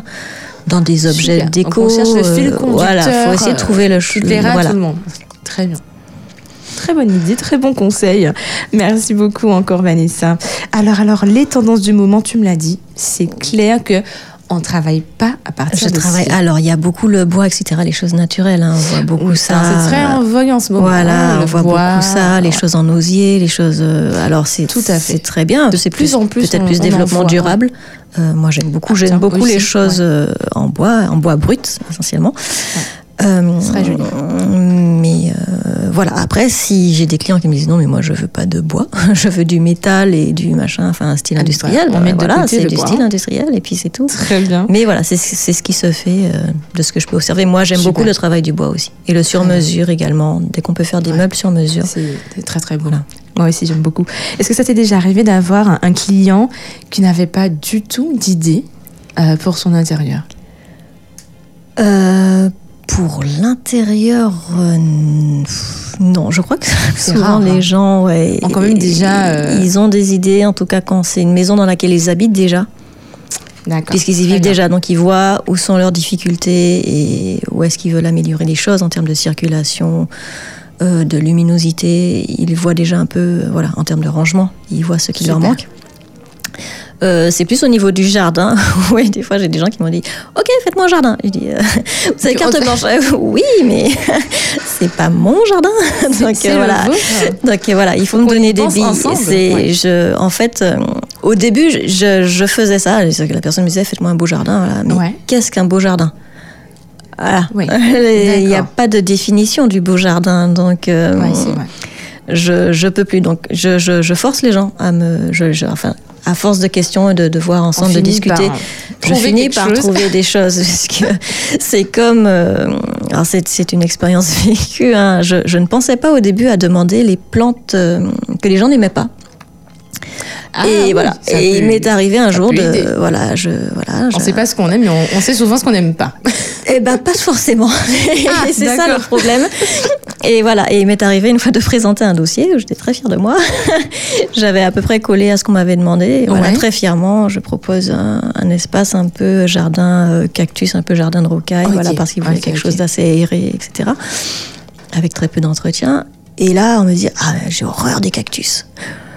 [0.66, 3.88] dans des objets déco on cherche le fil euh, conducteur voilà faut essayer de trouver
[3.88, 4.96] le qui plaira à tout le monde
[5.50, 5.76] très bien.
[6.76, 8.30] Très bonne idée, très bon conseil.
[8.72, 10.38] Merci beaucoup encore Vanessa.
[10.72, 14.02] Alors alors les tendances du moment, tu me l'as dit, c'est clair que
[14.50, 16.28] on travaille pas à partir je de travaille.
[16.28, 18.62] Alors, il y a beaucoup le bois, etc., les choses naturelles.
[18.62, 18.74] Hein.
[18.74, 19.54] On voit beaucoup ça.
[19.62, 20.88] C'est très en vogue en ce moment.
[20.88, 23.78] Voilà, on voit beaucoup ça, les choses en osier, les choses.
[23.80, 25.70] Euh, alors, c'est tout à fait très bien.
[25.74, 27.70] C'est plus, en plus peut-être plus développement durable.
[28.18, 28.96] Euh, moi, j'aime beaucoup.
[28.96, 32.34] J'aime beaucoup les choses euh, en bois, en bois brut essentiellement.
[33.22, 34.02] Euh, joli.
[34.50, 34.56] Mais
[36.02, 36.20] voilà.
[36.20, 38.60] Après, si j'ai des clients qui me disent non, mais moi je veux pas de
[38.60, 41.86] bois, je veux du métal et du machin, enfin un style Ah, industriel.
[41.90, 42.86] on ben met de voilà, c'est du bois.
[42.86, 44.06] style industriel et puis c'est tout.
[44.06, 44.66] Très bien.
[44.68, 46.42] Mais voilà, c'est ce qui se fait euh,
[46.74, 47.44] de ce que je peux observer.
[47.46, 50.40] Moi, j'aime beaucoup le travail du bois aussi et le sur mesure également.
[50.40, 51.16] Dès qu'on peut faire des Ouais.
[51.18, 51.84] meubles sur mesure.
[51.86, 52.90] C'est très très beau.
[53.36, 54.04] Moi aussi, j'aime beaucoup.
[54.38, 56.48] Est-ce que ça t'est déjà arrivé d'avoir un, un client
[56.90, 58.64] qui n'avait pas du tout d'idée
[59.18, 60.22] euh, pour son intérieur?
[61.78, 62.50] Euh,
[62.90, 64.76] pour l'intérieur, euh,
[66.00, 67.44] non, je crois que souvent rare, hein.
[67.44, 70.44] les gens, ouais, Ont quand même déjà, euh, ils ont des idées.
[70.44, 72.66] En tout cas, quand c'est une maison dans laquelle ils habitent déjà,
[73.86, 77.92] puisqu'ils y vivent déjà, donc ils voient où sont leurs difficultés et où est-ce qu'ils
[77.92, 80.08] veulent améliorer les choses en termes de circulation,
[80.82, 82.24] euh, de luminosité.
[82.40, 85.38] Ils voient déjà un peu, voilà, en termes de rangement, ils voient ce qui leur
[85.38, 85.68] manque.
[87.02, 88.54] Euh, c'est plus au niveau du jardin.
[88.92, 90.02] oui, des fois j'ai des gens qui m'ont dit
[90.36, 91.16] Ok, faites-moi un jardin.
[91.24, 91.58] Je dis euh,
[92.18, 93.88] Vous avez carte blanche Euh, Oui, mais
[94.66, 95.70] c'est pas mon jardin.
[96.20, 96.84] Donc euh, voilà.
[97.42, 98.84] Donc voilà, il faut Faut me donner des billes.
[99.16, 99.72] C'est, ouais.
[99.72, 100.76] je, en fait, euh,
[101.22, 103.02] au début, je- je, faisais ça.
[103.04, 104.66] La personne me disait Faites-moi un beau jardin.
[104.66, 104.82] Voilà.
[104.84, 105.16] Mais Ouais.
[105.26, 106.12] qu'est-ce qu'un beau jardin?
[107.18, 107.48] Voilà.
[107.54, 107.66] Oui,
[108.40, 110.48] Il n'y a pas de définition du beau jardin.
[110.48, 110.84] Donc.
[110.86, 111.12] Ouais,
[112.28, 113.20] je, je peux plus.
[113.20, 115.32] Donc, je, je, je force les gens à me.
[115.32, 115.94] Je- enfin,
[116.26, 118.58] à force de questions et de, de voir ensemble, de discuter, par
[119.06, 119.78] je finis par chose.
[119.78, 120.56] trouver des choses.
[120.56, 121.04] Parce que
[121.60, 122.26] c'est comme.
[122.26, 122.66] euh,
[123.10, 124.94] alors, c'est c'est une expérience vécue.
[124.94, 125.22] hein.
[125.22, 128.00] Je, je ne pensais pas au début à demander les plantes euh,
[128.42, 129.08] que les gens n'aimaient pas.
[130.52, 131.14] Ah et oui, voilà.
[131.28, 132.60] Et il m'est arrivé un jour de.
[132.60, 132.84] aider.
[132.98, 133.50] Voilà, je.
[133.74, 135.70] Voilà, On je- sait pas ce qu'on aime, mais on, on sait souvent ce qu'on
[135.70, 136.14] n'aime pas.
[136.66, 137.70] Eh ben, pas forcément.
[138.28, 139.42] Ah, Et c'est ça le problème.
[140.24, 140.70] Et voilà.
[140.72, 143.16] Et il m'est arrivé une fois de présenter un dossier où j'étais très fière de
[143.16, 143.36] moi.
[144.36, 146.06] J'avais à peu près collé à ce qu'on m'avait demandé.
[146.06, 146.52] Et voilà, Ouais.
[146.54, 151.22] très fièrement, je propose un, un espace un peu jardin euh, cactus, un peu jardin
[151.22, 151.66] de rocaille.
[151.72, 153.90] Voilà, parce qu'il voulait Ok, quelque chose d'assez aéré, etc.
[154.96, 156.04] Avec très peu d'entretien.
[156.38, 158.66] Et là, on me dit, ah, j'ai horreur des cactus.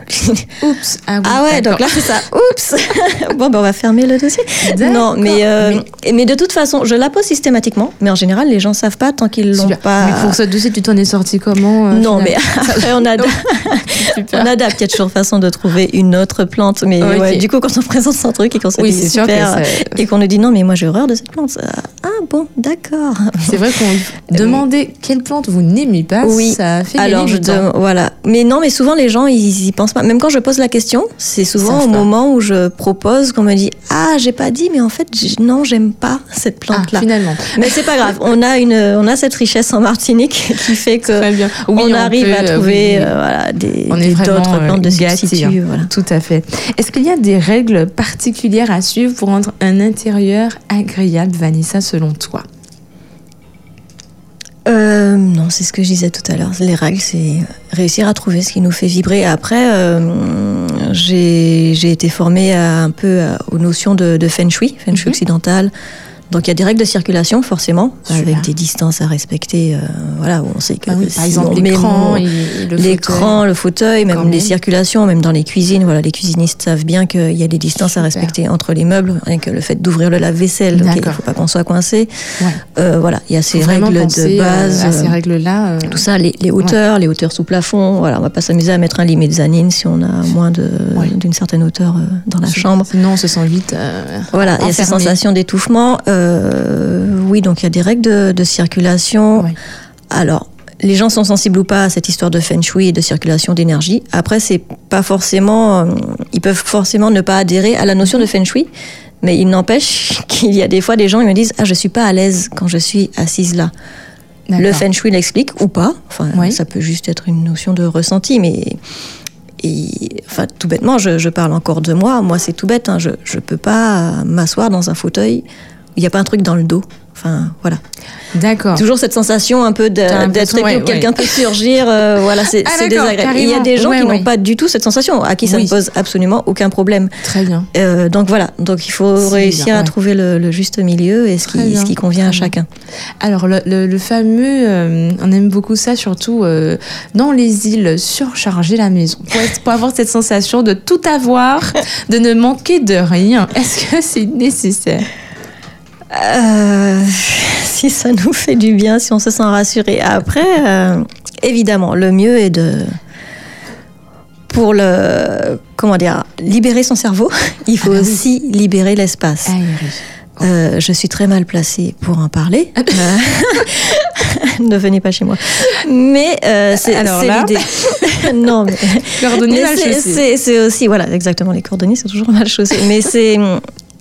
[0.64, 0.98] Oups.
[1.08, 2.16] Ah, oui, Ah ouais, donc là c'est ça.
[2.52, 2.76] Oups.
[3.38, 4.44] bon, ben on va fermer le dossier.
[4.80, 5.80] Non, mais, euh,
[6.14, 7.92] mais de toute façon, je la pose systématiquement.
[8.02, 10.06] Mais en général, les gens savent pas tant qu'ils l'ont pas.
[10.06, 13.30] Mais pour ce dossier, tu t'en es sorti comment euh, non, mais après on adapte.
[14.34, 14.76] On adapte.
[14.80, 16.84] Il y a toujours façon de trouver une autre plante.
[16.86, 19.62] Mais ouais, du coup, quand on présente son truc et qu'on se Oui, dit super,
[19.98, 21.50] et qu'on nous dit non, mais moi j'ai horreur de cette plante.
[21.52, 21.62] ça-
[22.04, 23.14] Ah bon, d'accord.
[23.50, 26.54] C'est vrai qu'on demandait quelle plante vous n'aimez pas, Oui.
[26.54, 28.12] ça fait Alors, je dem- voilà.
[28.26, 30.04] Mais non, mais souvent les gens, ils y pensent pas.
[30.04, 31.98] Même quand je pose la question, c'est souvent au pas.
[31.98, 35.08] moment où je propose qu'on me dit Ah, j'ai pas dit, mais en fait,
[35.40, 37.00] non, j'aime pas cette Ah, plante-là.
[37.00, 37.36] finalement.
[37.60, 38.18] mais c'est pas grave.
[38.22, 41.50] On a une, on a cette richesse en Martinique qui fait que Très bien.
[41.68, 43.86] Oui, on, on arrive peut, à euh, trouver oui, euh, voilà, des,
[44.26, 45.60] d'autres plantes de euh, gâtés, substitut.
[45.60, 45.64] hein.
[45.68, 45.84] Voilà.
[45.90, 46.44] Tout à fait.
[46.78, 51.82] Est-ce qu'il y a des règles particulières à suivre pour rendre un intérieur agréable, Vanessa,
[51.82, 52.44] selon toi?
[54.68, 56.52] Euh, non, c'est ce que je disais tout à l'heure.
[56.60, 57.40] Les règles, c'est
[57.72, 59.26] réussir à trouver ce qui nous fait vibrer.
[59.26, 64.76] Après, euh, j'ai été formée à, un peu à- aux notions de, de feng shui,
[64.80, 65.12] feng shui Mhm.
[65.14, 65.72] occidental.
[66.32, 68.22] Donc il y a des règles de circulation forcément, Super.
[68.22, 69.76] avec des distances à respecter.
[69.76, 69.80] euh,
[70.18, 74.30] voilà, on sait que Bah oui, si Par exemple, l'écran, le l'écran, le fauteuil, même
[74.32, 75.84] les circulations, même dans les cuisines.
[75.84, 79.20] Voilà, les cuisinistes savent bien qu'il y a des distances à respecter entre les meubles,
[79.26, 80.82] rien que le fait d'ouvrir le lave-vaisselle.
[80.82, 82.08] ok, il ne faut pas qu'on soit coincé.
[82.42, 82.48] Ouais.
[82.80, 84.84] Euh, voilà, il y a ces règles de euh, base.
[84.86, 85.68] à ces règles-là.
[85.74, 88.00] euh, tout ça, les, les hauteurs, les hauteurs sous plafond.
[88.00, 90.70] Voilà, on va pas s'amuser à mettre un lit mezzanine si on a moins de-
[90.96, 91.10] Ouais.
[91.10, 91.96] d'une certaine hauteur
[92.28, 92.86] dans la chambre.
[92.90, 93.76] Sinon, on se sent vite.
[94.32, 95.04] Voilà, il y a ces enfermé.
[95.04, 95.98] sensations d'étouffement.
[96.14, 99.44] Euh, oui, donc il y a des règles de, de circulation.
[100.10, 100.50] Alors,
[100.82, 103.54] les gens sont sensibles ou pas à cette histoire de feng shui et de circulation
[103.54, 104.04] d'énergie.
[104.12, 105.86] Après, c'est pas forcément, euh,
[106.34, 108.68] ils peuvent forcément ne pas adhérer à la notion de feng shui,
[109.22, 111.74] mais il n'empêche qu'il y a des fois des gens qui me disent ah je
[111.74, 113.72] suis pas à l'aise quand je suis assise là.
[114.50, 115.94] Le feng shui l'explique ou pas.
[116.10, 116.52] Enfin, Oui.
[116.52, 118.78] ça peut juste être une notion de ressenti, mais
[119.64, 122.22] et, enfin, tout bêtement, je, je parle encore de moi.
[122.22, 122.90] Moi, c'est tout bête.
[122.90, 123.00] hein.
[123.00, 125.46] Je je peux pas m'asseoir dans un fauteuil.
[125.96, 126.82] Il n'y a pas un truc dans le dos.
[127.16, 127.78] Enfin, voilà.
[128.34, 128.76] D'accord.
[128.76, 131.14] Toujours cette sensation un peu d'être ouais, où quelqu'un ouais.
[131.14, 131.86] peut surgir.
[131.88, 133.38] euh, voilà, c'est Ah, désagréable.
[133.38, 134.18] Il y a des gens Ouais, qui ouais.
[134.18, 135.66] n'ont pas du tout cette sensation, à qui ça Oui.
[135.66, 137.10] ne pose absolument aucun problème.
[137.24, 137.66] Très bien.
[137.78, 139.84] Euh, donc voilà, donc il faut réussir bien, à ouais.
[139.86, 142.66] trouver le, le juste milieu et ce qui, bien, ce qui convient à chacun.
[143.20, 146.44] Alors, le, le- le fameux, euh, on aime beaucoup ça, surtout
[147.14, 149.20] dans les îles, surcharger la maison.
[149.32, 151.62] Pour, être- pour avoir cette sensation de tout avoir,
[152.10, 153.48] de ne manquer de rien.
[153.56, 155.04] Est-ce que c'est nécessaire?
[156.22, 157.02] Euh,
[157.64, 160.00] si ça nous fait du bien, si on se sent rassuré.
[160.02, 161.04] Après, euh,
[161.42, 162.86] évidemment, le mieux est de.
[164.50, 165.60] Pour le.
[165.76, 167.30] Comment dire Libérer son cerveau,
[167.68, 168.00] il faut Ah oui.
[168.02, 169.50] aussi libérer l'espace.
[169.50, 169.68] Aéré.
[170.42, 172.74] Euh, je suis très mal placée pour en parler.
[172.78, 173.18] Euh,
[174.60, 175.36] ne venez pas chez moi.
[175.88, 177.60] Mais euh, c'est l'idée.
[178.34, 178.74] non, mais,
[179.22, 180.02] mais c'est- chaussé.
[180.02, 182.78] c'est c'est aussi voilà exactement les cordonniers c'est toujours mal chaussé.
[182.88, 183.38] Mais c'est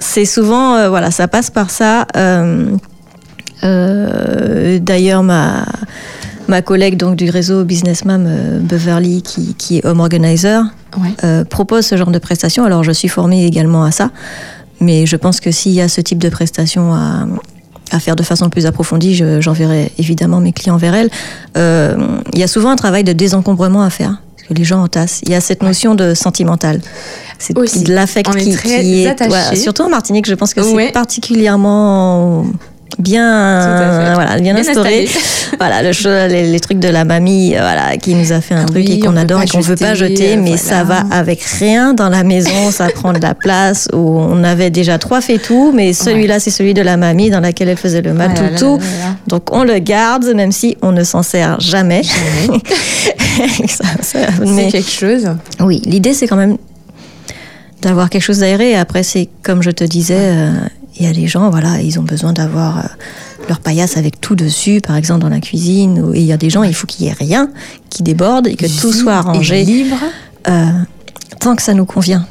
[0.03, 2.07] c'est souvent euh, voilà ça passe par ça.
[2.17, 2.77] Euh,
[3.65, 5.65] euh, D'ailleurs ma
[6.49, 10.63] ma collègue donc du réseau Businessmam euh, Beverly qui, qui est home organizer
[10.99, 11.45] Ouais.
[11.47, 12.67] propose ce genre de prestations.
[12.67, 14.11] Alors, je suis formée également à ça,
[14.79, 17.27] mais je pense que s'il y a ce type de prestations à,
[17.91, 21.09] à faire de façon plus approfondie, je- j'enverrai évidemment mes clients vers elle.
[21.57, 24.21] Il y a souvent un travail de désencombrement à faire.
[24.53, 25.21] Que les gens entassent.
[25.25, 26.81] Il y a cette notion de sentimental.
[27.39, 27.83] C'est Aussi.
[27.85, 29.17] de l'affect qui, qui est.
[29.27, 30.87] voilà, surtout en Martinique, je pense que Ouais.
[30.87, 32.45] c'est particulièrement
[32.99, 33.61] bien,
[34.09, 34.15] fait.
[34.15, 35.09] voilà, bien, Bien instauré.
[35.59, 35.93] voilà, le
[36.29, 38.85] les, les trucs de la mamie, euh, voilà, qui nous a fait un Ah truc
[38.87, 40.59] oui, et on qu'on adore et qu'on veut pas jeter, euh, mais voilà.
[40.59, 43.89] ça va avec rien dans la maison, ça prend de la place.
[43.93, 47.69] Où on avait déjà trois tout, mais celui-là c'est celui de la mamie dans laquelle
[47.69, 48.79] elle faisait le Ah matoutou.
[48.79, 49.17] là là.
[49.27, 52.03] Donc on le garde, même si on ne s'en sert jamais.
[53.69, 55.29] Ça- C'est mais- quelque chose.
[55.61, 56.57] oui, l'idée c'est quand même
[57.81, 58.77] d'avoir quelque chose d'aéré.
[58.77, 60.51] Après, c'est comme je te disais, euh,
[60.99, 62.83] il y a des gens, voilà, ils ont besoin d'avoir euh,
[63.49, 66.01] leur paillasse avec tout dessus, par exemple dans la cuisine.
[66.01, 67.51] ou- Et il y a des gens, il faut qu'il y ait rien
[67.91, 69.97] qui déborde et que tout soit arrangé libre.
[70.49, 70.67] euh,
[71.41, 72.27] tant que ça nous convient.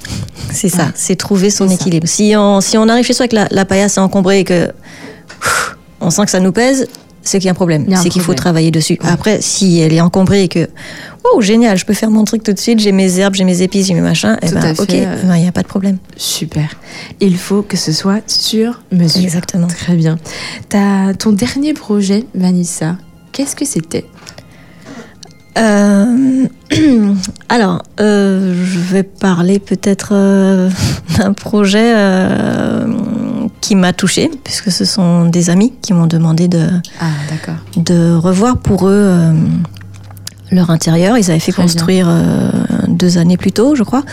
[0.52, 0.92] C'est ça, Ouais.
[0.96, 2.08] c'est trouver son équilibre.
[2.08, 4.68] Si on, si on arrive chez soi que la, la paillasse est encombrée et que
[4.68, 6.88] pff, on sent que ça nous pèse,
[7.24, 7.86] c'est qu'il y a un problème.
[8.02, 8.98] C'est qu'il faut travailler dessus.
[9.04, 10.70] Après, si elle est encombrée et que
[11.24, 13.62] oh génial, je peux faire mon truc tout de suite, j'ai mes herbes, j'ai mes
[13.62, 15.98] épices, j'ai mes machins, et Tout ben ok, ben, il n'y a pas de problème.
[16.18, 16.70] Super.
[17.20, 19.24] Il faut que ce soit sur mesure.
[19.24, 19.68] Exactement.
[19.68, 20.18] Très bien.
[20.70, 22.98] T'as ton dernier projet, Vanessa,
[23.32, 24.06] qu'est-ce que c'était?
[25.58, 26.46] Euh,
[27.50, 30.70] alors, euh, je vais parler peut-être euh,
[31.18, 31.94] d'un projet
[33.62, 36.68] qui m'a touchée, puisque ce sont des amis qui m'ont demandé de,
[37.00, 37.06] Ah,
[37.78, 39.34] de revoir pour eux euh,
[40.52, 41.18] leur intérieur.
[41.18, 42.50] Ils avaient fait Très construire euh,
[42.88, 44.04] deux années plus tôt, je crois.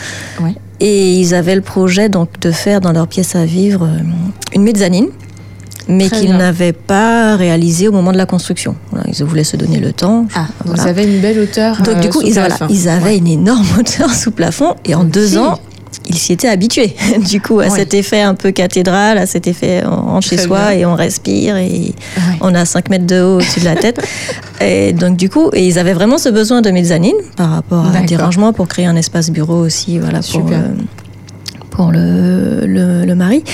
[0.41, 0.55] Ouais.
[0.81, 3.99] Et ils avaient le projet donc de faire dans leur pièce à vivre euh,
[4.55, 5.09] une mezzanine,
[5.89, 8.77] mais qu'ils n'avaient pas réalisé au moment de la construction.
[8.93, 10.27] Voilà, ils voulaient se donner le temps.
[10.35, 10.83] Ah, Voilà.
[10.83, 11.81] vous avez une belle hauteur.
[11.83, 12.67] Donc du coup, ils, voilà, plafond.
[12.73, 13.17] ils avaient Ouais.
[13.17, 15.59] une énorme hauteur sous plafond et en deux ans,
[16.07, 16.95] ils s'y étaient habitués.
[17.29, 20.69] du coup, à cet effet un peu cathédrale, à cet effet on rentre chez soi
[20.69, 20.79] bien.
[20.79, 21.93] et on respire et
[22.41, 24.01] on a 5 mètres de haut au-dessus de la tête.
[24.61, 28.01] et donc du coup, et ils avaient vraiment ce besoin de mezzanine par rapport à
[28.03, 30.59] des rangements pour créer un espace bureau aussi, voilà, pour, Super.
[30.59, 30.69] euh,
[31.71, 33.45] pour le, le, le mari.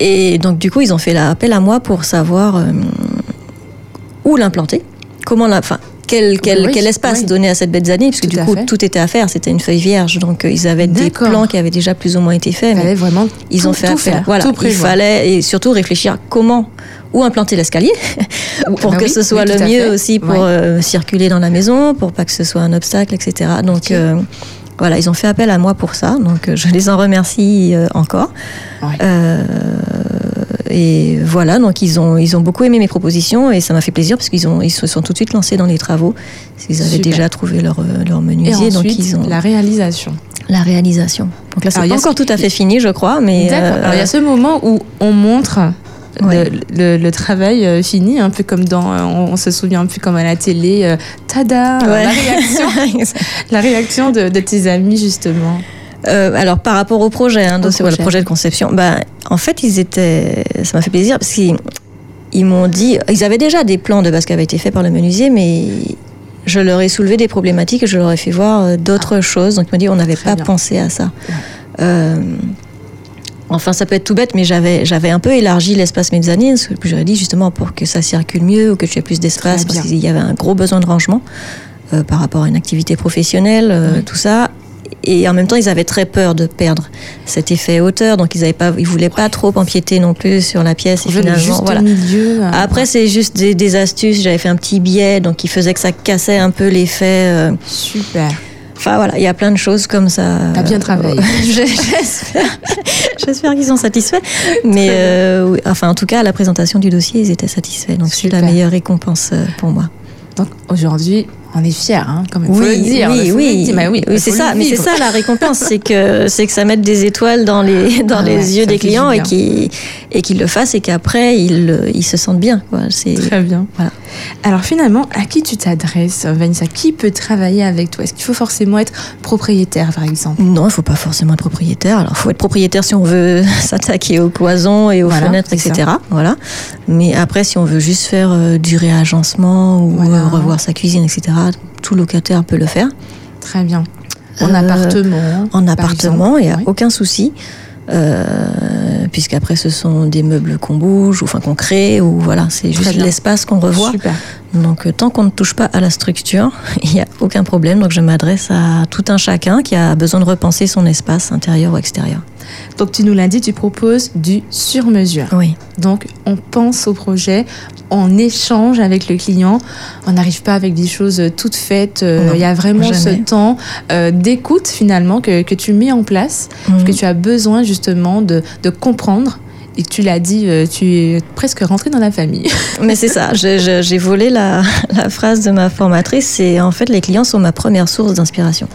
[0.00, 2.64] Et donc du coup, ils ont fait l'appel à moi pour savoir euh,
[4.24, 4.82] où l'implanter,
[5.24, 5.60] comment la,
[6.06, 7.26] quel, quel, Oui, quel espace oui.
[7.26, 8.64] donner à cette mezzanine, parce que Tout du coup, fait.
[8.66, 11.56] tout était à faire, c'était une feuille vierge, donc euh, ils avaient des plans qui
[11.58, 12.76] avaient déjà plus ou moins été faits.
[12.76, 14.12] Mais vraiment ils tout- ont fait tout appel.
[14.12, 16.70] faire, voilà, tout il fallait et surtout réfléchir comment
[17.12, 17.92] où implanter l'escalier
[18.80, 21.94] pour bah que oui, ce soit le mieux aussi pour euh, circuler dans la maison,
[21.94, 23.50] pour pas que ce soit un obstacle, etc.
[23.64, 24.16] Donc euh,
[24.78, 27.86] voilà, ils ont fait appel à moi pour ça, donc je les en remercie euh,
[27.94, 28.30] encore.
[28.82, 28.88] Ouais.
[29.02, 29.44] Euh,
[30.70, 33.92] et voilà, donc ils ont ils ont beaucoup aimé mes propositions et ça m'a fait
[33.92, 36.14] plaisir parce qu'ils ont ils se sont tout de suite lancés dans les travaux.
[36.66, 37.12] Qu'ils avaient Super.
[37.12, 40.12] déjà trouvé leur euh, leur Et menuisier, donc ils ont la réalisation.
[40.48, 41.28] la réalisation.
[41.54, 43.94] Donc là, c'est pas encore ce- tout à fait fini, je crois, mais euh, Alors
[43.94, 45.60] il y a ce moment où on montre
[46.20, 46.50] le- Ouais.
[46.74, 49.86] le, le travail euh, fini, un peu comme dans, euh, on, on se souvient un
[49.86, 50.96] peu comme à la télé, euh,
[51.28, 52.04] tada, Ouais.
[52.04, 52.68] la réaction,
[53.50, 55.58] la réaction de, de tes amis justement.
[56.04, 58.02] Alors par rapport au projet, hein, donc voilà, le projet.
[58.02, 59.00] projet de conception, ben,
[59.30, 61.56] en fait ils étaient, ça m'a fait plaisir parce qu'ils
[62.32, 64.82] ils m'ont dit, ils avaient déjà des plans de base qui avaient été faits par
[64.82, 65.64] le menuisier, mais
[66.44, 69.54] je leur ai soulevé des problématiques et je leur ai fait voir euh, d'autres choses.
[69.56, 70.30] Donc ils m'ont dit, on n'avait Ah.
[70.30, 70.44] Pas bien.
[70.44, 71.10] pensé à ça.
[71.28, 71.34] Ouais.
[71.80, 72.16] Euh,
[73.48, 76.70] Enfin, ça peut être tout bête, mais j'avais, j'avais un peu élargi l'espace mezzanine, ce
[76.74, 79.64] que j'aurais dit justement pour que ça circule mieux ou que tu aies plus d'espace,
[79.64, 81.22] parce qu'il y avait un gros besoin de rangement
[81.92, 84.02] euh, par rapport à une activité professionnelle, euh, Oui.
[84.02, 84.50] tout ça.
[85.04, 86.88] Et en même temps, ils avaient très peur de perdre
[87.24, 90.62] cet effet hauteur, donc ils avaient pas, ils voulaient pas trop empiéter non plus sur
[90.62, 91.06] la pièce.
[91.06, 91.80] Et finalement, juste voilà.
[91.80, 92.42] milieu.
[92.42, 94.20] euh, Après, c'est juste des, des astuces.
[94.22, 97.04] J'avais fait un petit biais, donc qui faisait que ça cassait un peu l'effet.
[97.32, 98.28] euh, super.
[98.76, 100.38] Enfin voilà, il y a plein de choses comme ça.
[100.52, 101.18] T'as bien travaillé.
[101.42, 102.58] Je- J'espère,
[103.24, 104.20] j'espère qu'ils sont satisfaits.
[104.64, 107.96] Mais euh, oui, enfin, en tout cas, à la présentation du dossier, ils étaient satisfaits.
[107.96, 109.84] Donc c'est la meilleure récompense pour moi.
[110.36, 112.50] Donc aujourd'hui, on est fiers, hein, quand même.
[112.50, 113.08] Oui, faut le dire.
[113.10, 113.74] oui, faut le oui, dire.
[113.76, 114.54] Bah oui, oui, c'est ça.
[114.54, 118.02] Mais c'est ça la récompense, c'est que c'est que ça mette des étoiles dans les
[118.02, 119.22] dans Ah les ouais, yeux des clients et bien.
[119.24, 119.70] qui
[120.12, 122.62] et qu'ils le fassent et qu'après ils ils se sentent bien.
[122.70, 122.80] Quoi.
[123.28, 123.66] Très bien.
[123.76, 123.90] Voilà.
[124.42, 126.66] Alors finalement, à qui tu t'adresses, Vanessa?
[126.66, 128.04] Qui peut travailler avec toi?
[128.04, 130.42] Est-ce qu'il faut forcément être propriétaire, par exemple?
[130.42, 131.98] Non, il faut pas forcément être propriétaire.
[131.98, 135.52] Alors, il faut être propriétaire si on veut s'attaquer aux cloisons et aux Voilà, fenêtres,
[135.52, 135.90] etc.
[136.10, 136.36] Voilà.
[136.88, 140.18] Mais après, si on veut juste faire euh, du réagencement ou Voilà.
[140.24, 141.35] euh, revoir sa cuisine, etc.,
[141.82, 142.88] tout locataire peut le faire.
[143.40, 143.84] Très bien.
[144.40, 146.56] En Euh, appartement En par appartement, il n'y a.
[146.56, 146.64] Oui.
[146.66, 147.32] aucun souci.
[147.88, 152.72] Euh, puisqu'après ce sont des meubles qu'on bouge ou enfin qu'on crée ou voilà c'est
[152.72, 154.12] juste l'espace qu'on revoit Super.
[154.54, 156.50] donc euh, tant qu'on ne touche pas à la structure
[156.82, 160.18] il n'y a aucun problème donc je m'adresse à tout un chacun qui a besoin
[160.18, 162.22] de repenser son espace intérieur ou extérieur
[162.78, 165.26] Donc tu nous l'as dit, tu proposes du sur-mesure.
[165.32, 167.46] oui Donc on pense au projet,
[167.90, 169.58] on échange avec le client,
[170.06, 172.02] on n'arrive pas avec des choses toutes faites.
[172.02, 173.56] euh, Non, Il y a vraiment ce temps
[173.92, 176.84] euh, d'écoute finalement que, que tu mets en place, Mhm.
[176.84, 179.38] que tu as besoin justement de, de comprendre.
[179.78, 182.48] Et tu l'as dit, euh, tu es presque rentré dans la famille.
[182.80, 184.62] Mais c'est ça, j'ai volé la,
[184.96, 188.68] la phrase de ma formatrice, c'est en fait les clients sont ma première source d'inspiration.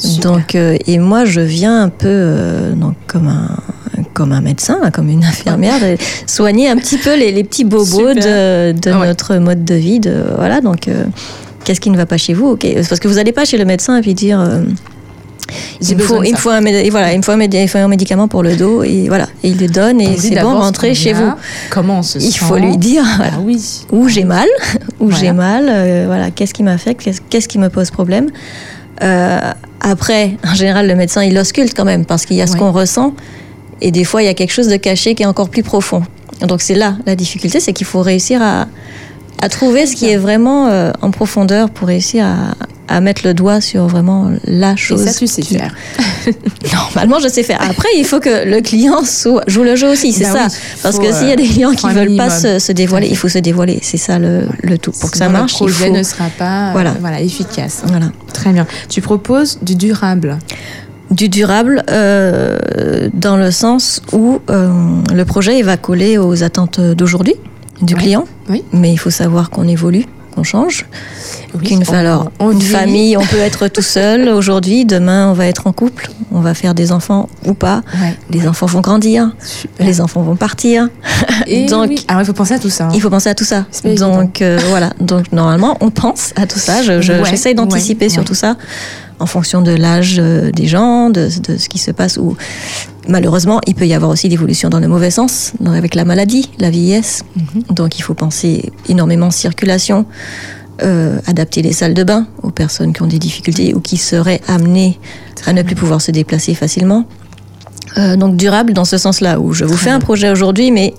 [0.00, 0.32] Super.
[0.32, 3.56] Donc, euh, et moi je viens un peu euh, donc, comme, un,
[4.14, 5.74] comme un médecin, comme une infirmière,
[6.26, 7.84] soigner un petit peu les, les petits bobos
[8.14, 8.14] Super.
[8.14, 9.06] de, de Ouais.
[9.06, 10.00] notre mode de vie.
[10.00, 11.04] De, voilà, donc euh,
[11.64, 12.56] qu'est-ce qui ne va pas chez vous?
[12.88, 14.40] Parce que vous n'allez pas chez le médecin et puis dire.
[15.82, 17.88] il me, faut, il me faut un, voilà, il me faut un il faut un
[17.88, 21.12] médicament pour le dos et voilà, et il le donne et c'est bon, rentrez chez
[21.12, 21.30] vous.
[21.70, 22.38] Comment on se Il sent.
[22.44, 23.60] faut lui dire, voilà, Ah oui.
[23.90, 24.46] où j'ai mal,
[25.00, 25.18] où Voilà.
[25.18, 28.30] j'ai mal, euh, voilà, qu'est-ce qui m'affecte, qu'est-ce, qu'est-ce qui me pose problème?
[29.02, 29.38] Euh,
[29.80, 32.58] après, en général, le médecin, il ausculte quand même, parce qu'il y a ce Ouais.
[32.58, 33.14] qu'on ressent,
[33.80, 36.02] et des fois, il y a quelque chose de caché qui est encore plus profond.
[36.46, 38.66] Donc c'est là la difficulté, c'est qu'il faut réussir à,
[39.42, 42.54] à trouver ce qui est vraiment euh, en profondeur pour réussir à,
[42.90, 45.04] à mettre le doigt sur vraiment la Et chose.
[45.04, 45.74] ça, tu sais qui- faire.
[46.74, 47.60] Normalement, je sais faire.
[47.62, 50.46] Après, il faut que le client soit- joue le jeu aussi, c'est Bah ça.
[50.50, 52.72] oui, Parce que s'il y a euh, des clients qui un veulent pas se, se
[52.72, 53.78] dévoiler, il faut se dévoiler.
[53.82, 54.90] C'est ça le, le tout.
[54.92, 55.96] Pour que ça marche, le il projet faut.
[55.96, 57.20] ne sera pas euh, Voilà.
[57.22, 57.82] efficace.
[57.86, 58.06] Voilà.
[58.32, 58.66] Très bien.
[58.88, 60.38] Tu proposes du durable.
[61.10, 62.58] Du durable euh,
[63.14, 67.34] dans le sens où le projet il va coller aux attentes d'aujourd'hui
[67.82, 68.00] du Ouais.
[68.00, 68.24] client.
[68.48, 68.62] Oui.
[68.72, 70.04] Mais il faut savoir qu'on évolue,
[70.34, 70.86] qu'on change.
[71.54, 74.84] Oui, Qu'une on- alors, on une famille, on peut être tout seul aujourd'hui.
[74.84, 76.10] Demain, on va être en couple.
[76.32, 77.82] On va faire des enfants ou pas.
[78.00, 78.16] Ouais.
[78.30, 79.30] Les enfants vont grandir.
[79.42, 79.86] Super.
[79.86, 80.88] Les enfants vont partir.
[81.46, 82.04] Et Donc, oui.
[82.08, 82.84] Alors il faut penser à tout ça.
[82.84, 82.90] hein.
[82.94, 83.66] Il faut penser à tout ça.
[83.98, 84.90] Donc euh, voilà.
[85.00, 86.82] Donc normalement, on pense à tout ça.
[86.82, 88.56] Je- je- Ouais, J'essaye d'anticiper sur tout ça
[89.18, 92.16] en fonction de l'âge euh, des gens, de, de ce qui se passe.
[92.16, 92.36] Ou
[93.08, 96.70] malheureusement, il peut y avoir aussi l'évolution dans le mauvais sens, avec la maladie, la
[96.70, 97.24] vieillesse.
[97.36, 97.74] Mhm.
[97.74, 100.06] Donc il faut penser énormément circulation.
[100.82, 104.40] euh, adapter les salles de bain aux personnes qui ont des difficultés ou qui seraient
[104.48, 104.98] amenées
[105.44, 107.04] à ne plus pouvoir se déplacer facilement.
[107.98, 110.94] Euh, donc durable dans ce sens-là, où je vous Très fais un projet aujourd'hui, mais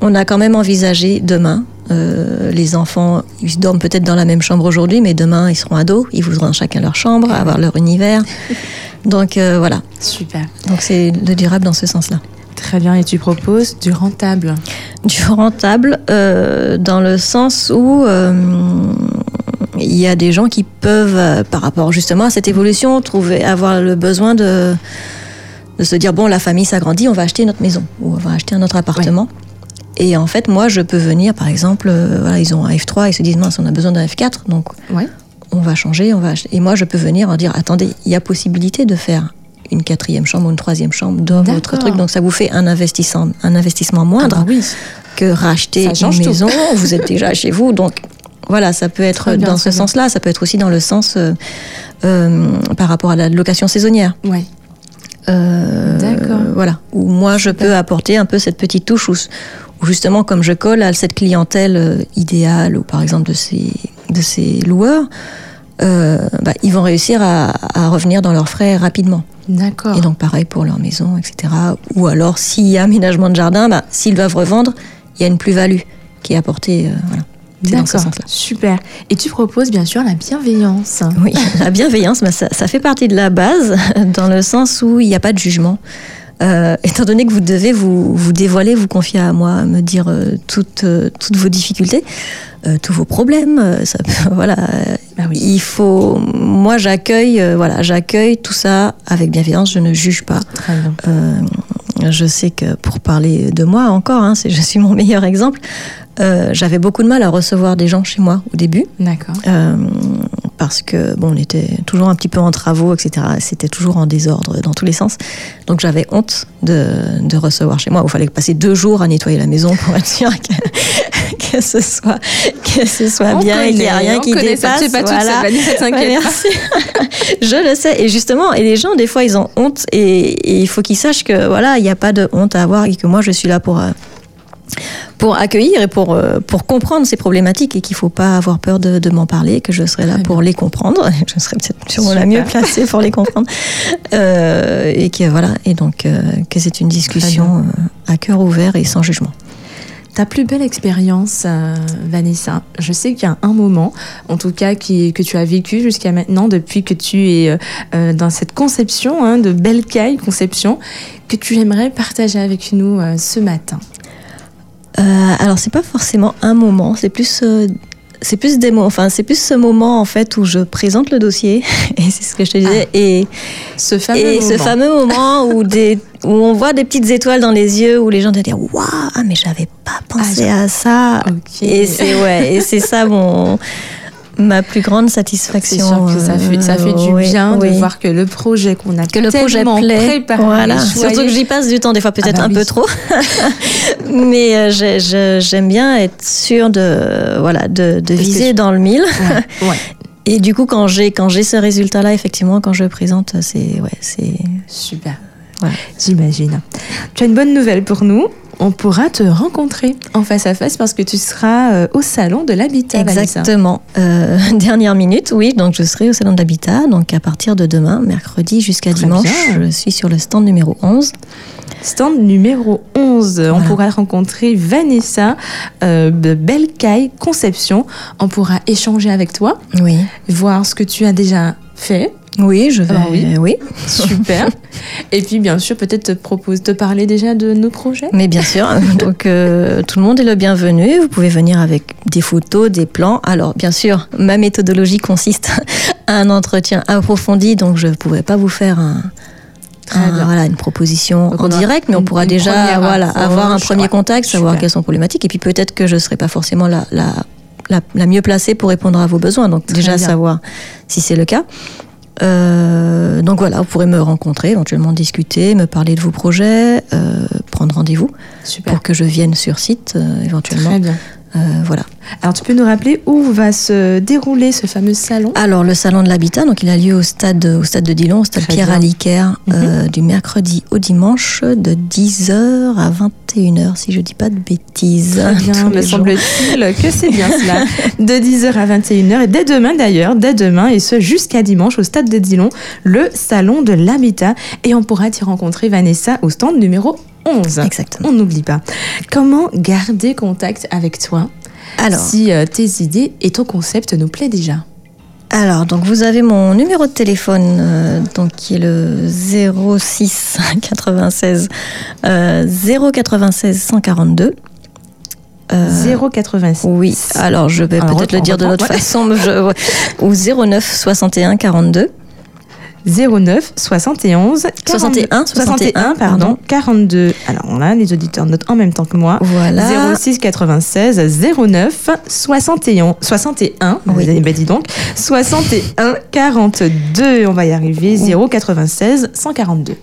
[0.00, 1.64] on a quand même envisagé demain.
[1.92, 5.76] euh, les enfants, ils dorment peut-être dans la même chambre aujourd'hui, mais demain, ils seront
[5.76, 8.24] ados, ils voudront chacun leur chambre, avoir leur univers.
[9.06, 10.42] Donc euh, voilà, Super.
[10.68, 12.20] donc c'est le durable dans ce sens-là.
[12.54, 12.94] Très bien.
[12.94, 14.54] Et tu proposes du rentable.
[15.04, 18.32] Du rentable euh, dans le sens où euh,
[19.78, 23.80] il y a des gens qui peuvent, par rapport justement à cette évolution, trouver avoir
[23.80, 24.74] le besoin de
[25.78, 28.32] de se dire bon la famille s'agrandit, on va acheter notre maison ou on va
[28.32, 29.28] acheter un autre appartement.
[29.98, 33.08] Et en fait, moi, je peux venir, par exemple, euh, voilà, ils ont un F3,
[33.08, 35.08] ils se disent mince, on a besoin d'un F4, donc Ouais.
[35.56, 36.34] On va changer, on va.
[36.52, 39.34] Et moi, je peux venir en dire attendez, il y a possibilité de faire
[39.70, 42.66] une quatrième chambre ou une troisième chambre dans votre truc, donc ça vous fait un
[42.66, 44.64] investissement, un investissement moindre Ah bah oui.
[45.16, 46.48] que racheter une maison.
[46.76, 48.00] Vous êtes déjà chez vous, donc
[48.48, 50.08] voilà, ça peut être bien, dans ce sens-là.
[50.08, 51.32] Ça peut être aussi dans le sens euh,
[52.04, 54.14] euh, par rapport à la location saisonnière.
[54.24, 54.44] Ouais.
[55.28, 56.38] Euh, D'accord.
[56.54, 59.14] Voilà, où moi je peux apporter un peu cette petite touche où,
[59.82, 63.72] où justement comme je colle à cette clientèle idéale ou par exemple de ces
[64.10, 65.04] de ces loueurs.
[65.82, 69.22] Euh, bah, ils vont réussir à, à revenir dans leurs frais rapidement.
[69.48, 69.96] D'accord.
[69.96, 71.52] Et donc pareil pour leur maison, etc.
[71.94, 74.72] Ou alors s'il y a aménagement de jardin, bah, s'ils doivent revendre,
[75.16, 75.80] il y a une plus-value
[76.22, 76.86] qui est apportée.
[76.88, 77.22] euh, voilà.
[77.64, 78.12] C'est dans ce D'accord.
[78.12, 78.24] sens-là.
[78.26, 78.78] Super.
[79.10, 81.02] Et tu proposes bien sûr la bienveillance.
[81.24, 83.76] Oui, la bienveillance, bah, ça, ça fait partie de la base,
[84.14, 85.78] dans le sens où il n'y a pas de jugement.
[86.42, 90.06] Euh, étant donné que vous devez vous, vous dévoiler, vous confier à moi, me dire
[90.08, 92.04] euh, toutes, euh, toutes vos difficultés,
[92.82, 93.98] tous vos problèmes, ça,
[94.32, 94.56] voilà,
[95.16, 95.38] Bah oui.
[95.40, 96.18] il faut.
[96.34, 99.72] Moi, j'accueille, voilà, j'accueille tout ça avec bienveillance.
[99.72, 100.40] Je ne juge pas.
[100.52, 100.94] Très bien.
[101.06, 105.60] Euh, je sais que pour parler de moi encore, hein, je suis mon meilleur exemple.
[106.20, 108.86] Euh, J'avais beaucoup de mal à recevoir des gens chez moi au début.
[108.98, 109.34] D'accord.
[109.46, 109.76] Euh,
[110.58, 113.26] parce que bon, on était toujours un petit peu en travaux, etc.
[113.40, 115.18] C'était toujours en désordre dans tous les sens.
[115.66, 116.86] Donc j'avais honte de,
[117.20, 118.02] de, recevoir chez moi.
[118.04, 121.80] Il fallait passer deux jours à nettoyer la maison pour être sûr que, que ce
[121.80, 122.18] soit
[122.64, 124.88] que ce soit on bien et qu'il n'y a rien qui dépasse.
[124.88, 124.88] Ça.
[124.90, 125.42] Pas voilà.
[125.42, 126.48] Vanessa, merci.
[127.42, 128.00] Je le sais.
[128.00, 130.96] Et justement, et les gens des fois ils ont honte et, et il faut qu'ils
[130.96, 133.30] sachent que voilà, il n'y a pas de honte à avoir et que moi je
[133.30, 133.80] suis là pour.
[135.18, 138.58] Pour accueillir et pour, euh, pour comprendre ces problématiques et qu'il ne faut pas avoir
[138.58, 141.08] peur de, de m'en parler, que je serai là pour les comprendre.
[141.26, 143.46] Je serai peut-être sûrement la mieux placée pour les comprendre.
[144.12, 148.76] Euh, et que voilà, et donc euh, que c'est une discussion euh, à cœur ouvert
[148.76, 149.32] et sans jugement.
[150.14, 151.44] Ta plus belle expérience,
[152.08, 153.92] Vanessa Je sais qu'il y a un moment,
[154.30, 157.58] en tout cas, qui, que tu as vécu jusqu'à maintenant, depuis que tu es
[157.92, 160.78] dans cette conception hein, de Belle Caille Conception,
[161.28, 163.78] que tu aimerais partager avec nous ce matin.
[164.98, 165.02] Euh,
[165.38, 167.66] alors c'est pas forcément un moment, c'est plus euh,
[168.22, 171.18] c'est plus des mots, enfin c'est plus ce moment en fait où je présente le
[171.18, 171.62] dossier
[171.98, 172.96] et c'est ce que je te disais Ah.
[172.98, 173.26] et
[173.76, 174.48] Ce fameux et moment.
[174.48, 178.08] ce fameux moment où des où on voit des petites étoiles dans les yeux où
[178.08, 178.84] les gens te disent waouh
[179.14, 181.62] ah mais j'avais pas pensé à ça Ok.
[181.62, 183.58] et c'est ouais et c'est ça mon
[184.38, 185.86] ma plus grande satisfaction.
[185.86, 188.74] sûr que ça fait, ça fait du euh, oui, bien de voir que le projet
[188.76, 190.06] qu'on a que le projet plaît.
[190.06, 190.78] préparé, voilà.
[190.78, 192.54] Surtout que j'y passe du temps, des fois peut-être Ah bah un oui.
[192.54, 192.86] peu trop.
[194.12, 199.04] Mais euh, j'aime bien être sûre de, voilà, de, de que viser dans le mille.
[199.62, 199.76] Ouais, ouais,
[200.28, 203.80] Et du coup, quand j'ai quand j'ai ce résultat-là, effectivement, quand je le présente, c'est
[203.80, 204.34] ouais, c'est
[204.66, 205.14] super.
[205.98, 206.60] J'imagine.
[207.14, 208.26] Tu as une bonne nouvelle pour nous.
[208.58, 212.44] On pourra te rencontrer en face à face parce que tu seras euh, au salon
[212.44, 213.00] de l'habitat.
[213.00, 213.82] Exactement.
[213.98, 215.52] Euh, dernière minute, oui.
[215.54, 216.86] Donc je serai au salon de l'habitat.
[216.86, 219.62] Donc à partir de demain, mercredi jusqu'à dimanche, bien.
[219.62, 221.12] je suis sur le stand numéro 11.
[221.82, 223.42] Stand numéro 11.
[223.54, 225.36] On pourra rencontrer Vanessa
[225.84, 227.86] euh, de Bellecaille Conception.
[228.18, 229.98] On pourra échanger avec toi, Oui.
[230.28, 232.12] voir ce que tu as déjà fait.
[232.38, 232.94] Oui, je vais.
[232.96, 233.34] Ah oui.
[233.38, 233.56] oui.
[233.86, 234.48] Super.
[235.12, 238.08] Et puis, bien sûr, peut-être te propose de parler déjà de nos projets.
[238.12, 238.66] Mais bien sûr,
[238.98, 241.00] donc euh, tout le monde est le bienvenu.
[241.00, 243.20] Vous pouvez venir avec des photos, des plans.
[243.24, 245.50] Alors bien sûr, ma méthodologie consiste
[246.06, 249.02] à un entretien approfondi, donc je ne pourrais pas vous faire un,
[249.86, 250.24] Très un- bien.
[250.24, 253.88] voilà, une proposition Donc, en direct, mais on pourra déjà voilà, avoir un premier ouais.
[253.88, 254.60] contact, savoir Super.
[254.60, 257.06] quelles sont les problématiques, et puis peut-être que je ne serai pas forcément la, la,
[257.70, 259.48] la, la mieux placée pour répondre à vos besoins.
[259.48, 260.06] Donc Très déjà bien.
[260.06, 260.40] savoir
[260.88, 261.44] si c'est le cas.
[262.22, 267.26] Euh, donc voilà, vous pourrez me rencontrer, éventuellement discuter, me parler de vos projets, euh,
[267.50, 268.10] prendre rendez-vous
[268.64, 270.70] pour que je vienne sur site euh, éventuellement.
[270.70, 270.94] Très bien.
[271.36, 271.84] Euh, voilà.
[272.22, 276.02] Alors, tu peux nous rappeler où va se dérouler ce fameux salon Alors le salon
[276.02, 278.54] de l'habitat, donc il a lieu au stade au stade de Dillon, au stade Très
[278.54, 279.36] Pierre bien.
[279.52, 285.20] Euh, du mercredi au dimanche de 10h à 21h si je dis pas de bêtises.
[285.20, 287.64] Très bien, me semble-t-il que c'est bien cela.
[287.98, 291.82] De 10h à 21h et dès demain d'ailleurs, dès demain et ce jusqu'à dimanche au
[291.82, 292.48] stade de Dillon,
[292.84, 294.34] le salon de l'habitat
[294.64, 297.58] et on pourra t'y rencontrer Vanessa au stand numéro 11.
[297.60, 298.08] Exactement.
[298.08, 298.60] On n'oublie pas.
[299.10, 301.28] Comment garder contact avec toi
[301.78, 304.64] Alors, si euh, tes idées et ton concept nous plaît déjà?
[305.30, 311.48] Alors donc vous avez mon numéro de téléphone euh, donc qui est le 06 96
[312.04, 312.46] euh,
[312.92, 314.34] 096 142.
[315.52, 316.66] Euh, 086.
[316.68, 318.76] Oui, alors je vais peut-être le dire de l'autre ouais.
[318.76, 319.54] façon, mais je- ouais.
[320.00, 321.90] ou 09 61 42.
[322.86, 328.96] 09 71 61, 61 pardon 42 alors là les auditeurs notent en même temps que
[328.96, 329.18] moi.
[329.20, 329.96] Voilà.
[329.96, 331.00] 06 96
[331.36, 334.20] 09 61 61 Oui.
[334.20, 334.66] bah, dis donc.
[334.94, 337.96] 61 42 on va y arriver.
[338.30, 339.74] 096 142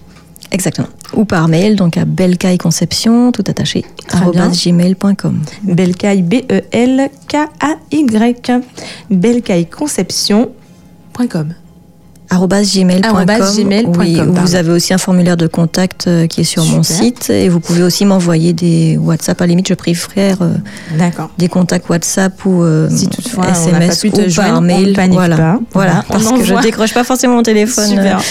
[0.52, 0.88] Exactement.
[1.16, 3.84] Ou par mail, donc à belcailleconception, tout attaché,
[4.52, 5.42] gmail.com.
[5.64, 7.10] Belcaille B E L
[12.40, 13.94] gmail.com.
[13.98, 17.50] Oui, vous avez aussi un formulaire de contact euh, qui est sur mon site et
[17.50, 19.42] vous pouvez aussi m'envoyer des WhatsApp.
[19.42, 20.54] À la limite, je préfère euh,
[20.98, 24.36] d'accord des contacts WhatsApp ou euh, Si toutefois, on n'a SMS pas pu te ou
[24.36, 24.96] par on mail.
[25.12, 25.38] voilà.
[25.38, 25.60] pas.
[25.74, 27.88] Voilà, on parce que je décroche pas forcément mon téléphone.
[27.88, 28.22] Super.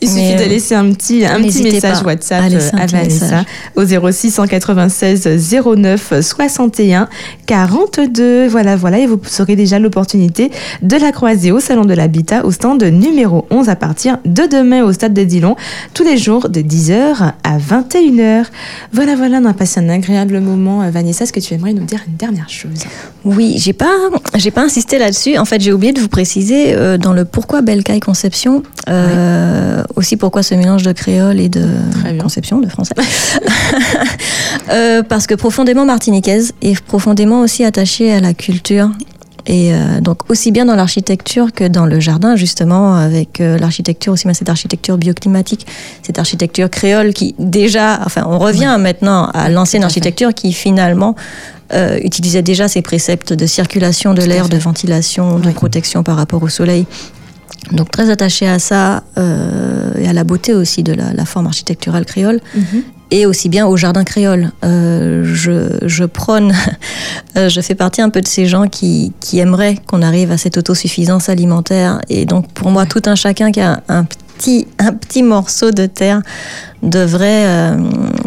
[0.00, 3.44] Il suffit de laisser un petit, un petit message WhatsApp à à Vanessa message.
[3.76, 5.28] au 06 196
[5.76, 7.08] 09 61
[7.46, 8.48] 42.
[8.48, 10.50] Voilà, voilà, et vous aurez déjà l'opportunité
[10.82, 14.42] de la croiser au Salon de l'Habitat au stand numéro numéro 11 à partir de
[14.46, 15.56] demain au stade de Dillon,
[15.94, 18.46] tous les jours de 10h à 21h.
[18.92, 20.88] Voilà, voilà, on a passé un agréable moment.
[20.90, 22.84] Vanessa, est-ce que tu aimerais nous dire une dernière chose?
[23.24, 23.92] Oui, j'ai pas,
[24.36, 25.38] j'ai pas insisté là-dessus.
[25.38, 28.62] En fait, j'ai oublié de vous préciser dans le pourquoi Belcaille Conception,
[29.96, 31.66] aussi pourquoi ce mélange de créole et de
[32.20, 32.94] conception, de français.
[35.08, 38.90] parce que profondément martiniquaise et profondément aussi attachée à la culture
[39.46, 44.12] et euh, donc aussi bien dans l'architecture que dans le jardin, justement, avec euh, l'architecture
[44.12, 45.66] aussi, mais cette architecture bioclimatique,
[46.02, 51.16] cette architecture créole qui déjà, enfin, on revient maintenant à l'ancienne architecture qui finalement
[51.72, 56.42] euh, utilisait déjà ces préceptes de circulation de l'air, de ventilation, de protection par rapport
[56.42, 56.86] au soleil.
[57.72, 62.40] Donc très attaché à ça et à la beauté aussi de la, forme architecturale créole.
[62.56, 62.82] Mm-hmm
[63.12, 64.50] et aussi bien au jardin créole.
[64.64, 66.54] Euh, je, je, prône,
[67.36, 70.38] euh, je fais partie un peu de ces gens qui, qui aimeraient qu'on arrive à
[70.38, 72.00] cette autosuffisance alimentaire.
[72.08, 75.84] Et donc pour moi, tout un chacun qui a un petit, un petit morceau de
[75.84, 76.22] terre
[76.82, 77.76] devrait euh,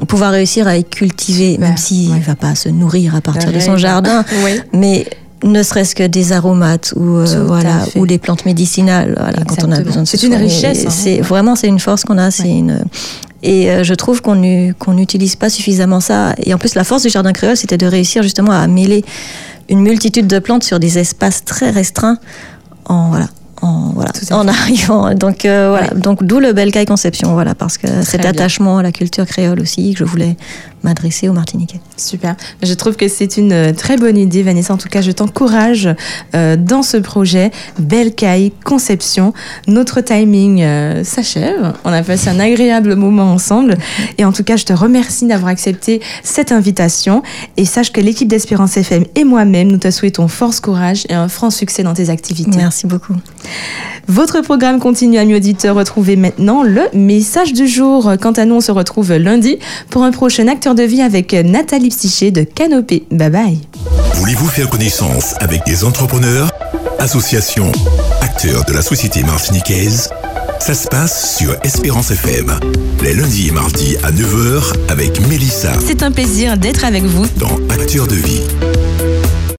[0.08, 3.60] pouvoir réussir à y cultiver, même s'il ne va pas se nourrir à partir de
[3.60, 4.24] son jardin.
[4.74, 5.08] Mais
[5.44, 9.80] ne serait-ce que des aromates ou voilà ou des plantes médicinales voilà, quand on a
[9.82, 10.90] besoin de c'est une richesse hein.
[10.90, 12.84] c'est vraiment c'est une force qu'on a c'est une
[13.46, 16.34] et euh, je trouve qu'on n'utilise pas suffisamment ça.
[16.44, 19.06] Et en plus, la force du jardin créole, c'était de réussir justement à mêler
[19.70, 22.18] une multitude de plantes sur des espaces très restreints
[22.86, 23.28] en, voilà,
[23.66, 25.14] en, voilà, en arrivant.
[25.14, 28.92] Donc euh, voilà, donc d'où le Belcaille Conception, voilà, parce que cet attachement à la
[28.92, 30.38] culture créole aussi que je voulais
[30.86, 31.82] m'adresser aux Martiniquais.
[31.98, 32.36] Super.
[32.64, 34.74] Je trouve que c'est une euh, très bonne idée, Vanessa.
[34.74, 35.90] En tout cas, je t'encourage
[36.36, 37.52] euh, dans ce projet.
[37.80, 39.34] Belle caille, conception.
[39.68, 41.74] Notre timing euh, s'achève.
[41.84, 43.78] On a passé un agréable moment ensemble.
[44.18, 47.24] Et en tout cas, je te remercie d'avoir accepté cette invitation.
[47.58, 51.28] Et sache que l'équipe d'Espérance FM et moi-même, nous te souhaitons force, courage et un
[51.28, 52.58] franc succès dans tes activités.
[52.58, 53.16] Merci beaucoup.
[54.08, 55.76] Votre programme continue, amis auditeurs.
[55.76, 58.12] Retrouvez maintenant le message du jour.
[58.22, 59.58] Quant à nous, on se retrouve lundi
[59.90, 63.06] pour un prochain acteur de vie avec Nathalie Psyché de Canopée.
[63.12, 63.60] Bye bye.
[64.16, 66.52] Voulez-vous faire connaissance avec des entrepreneurs,
[67.00, 67.72] associations,
[68.22, 70.10] acteurs de la société martiniquaise?
[70.60, 72.52] Ça se passe sur Espérance FM,
[73.04, 75.74] les lundis et mardis à 9h avec Mélissa.
[75.86, 78.42] C'est un plaisir d'être avec vous dans Acteurs de vie.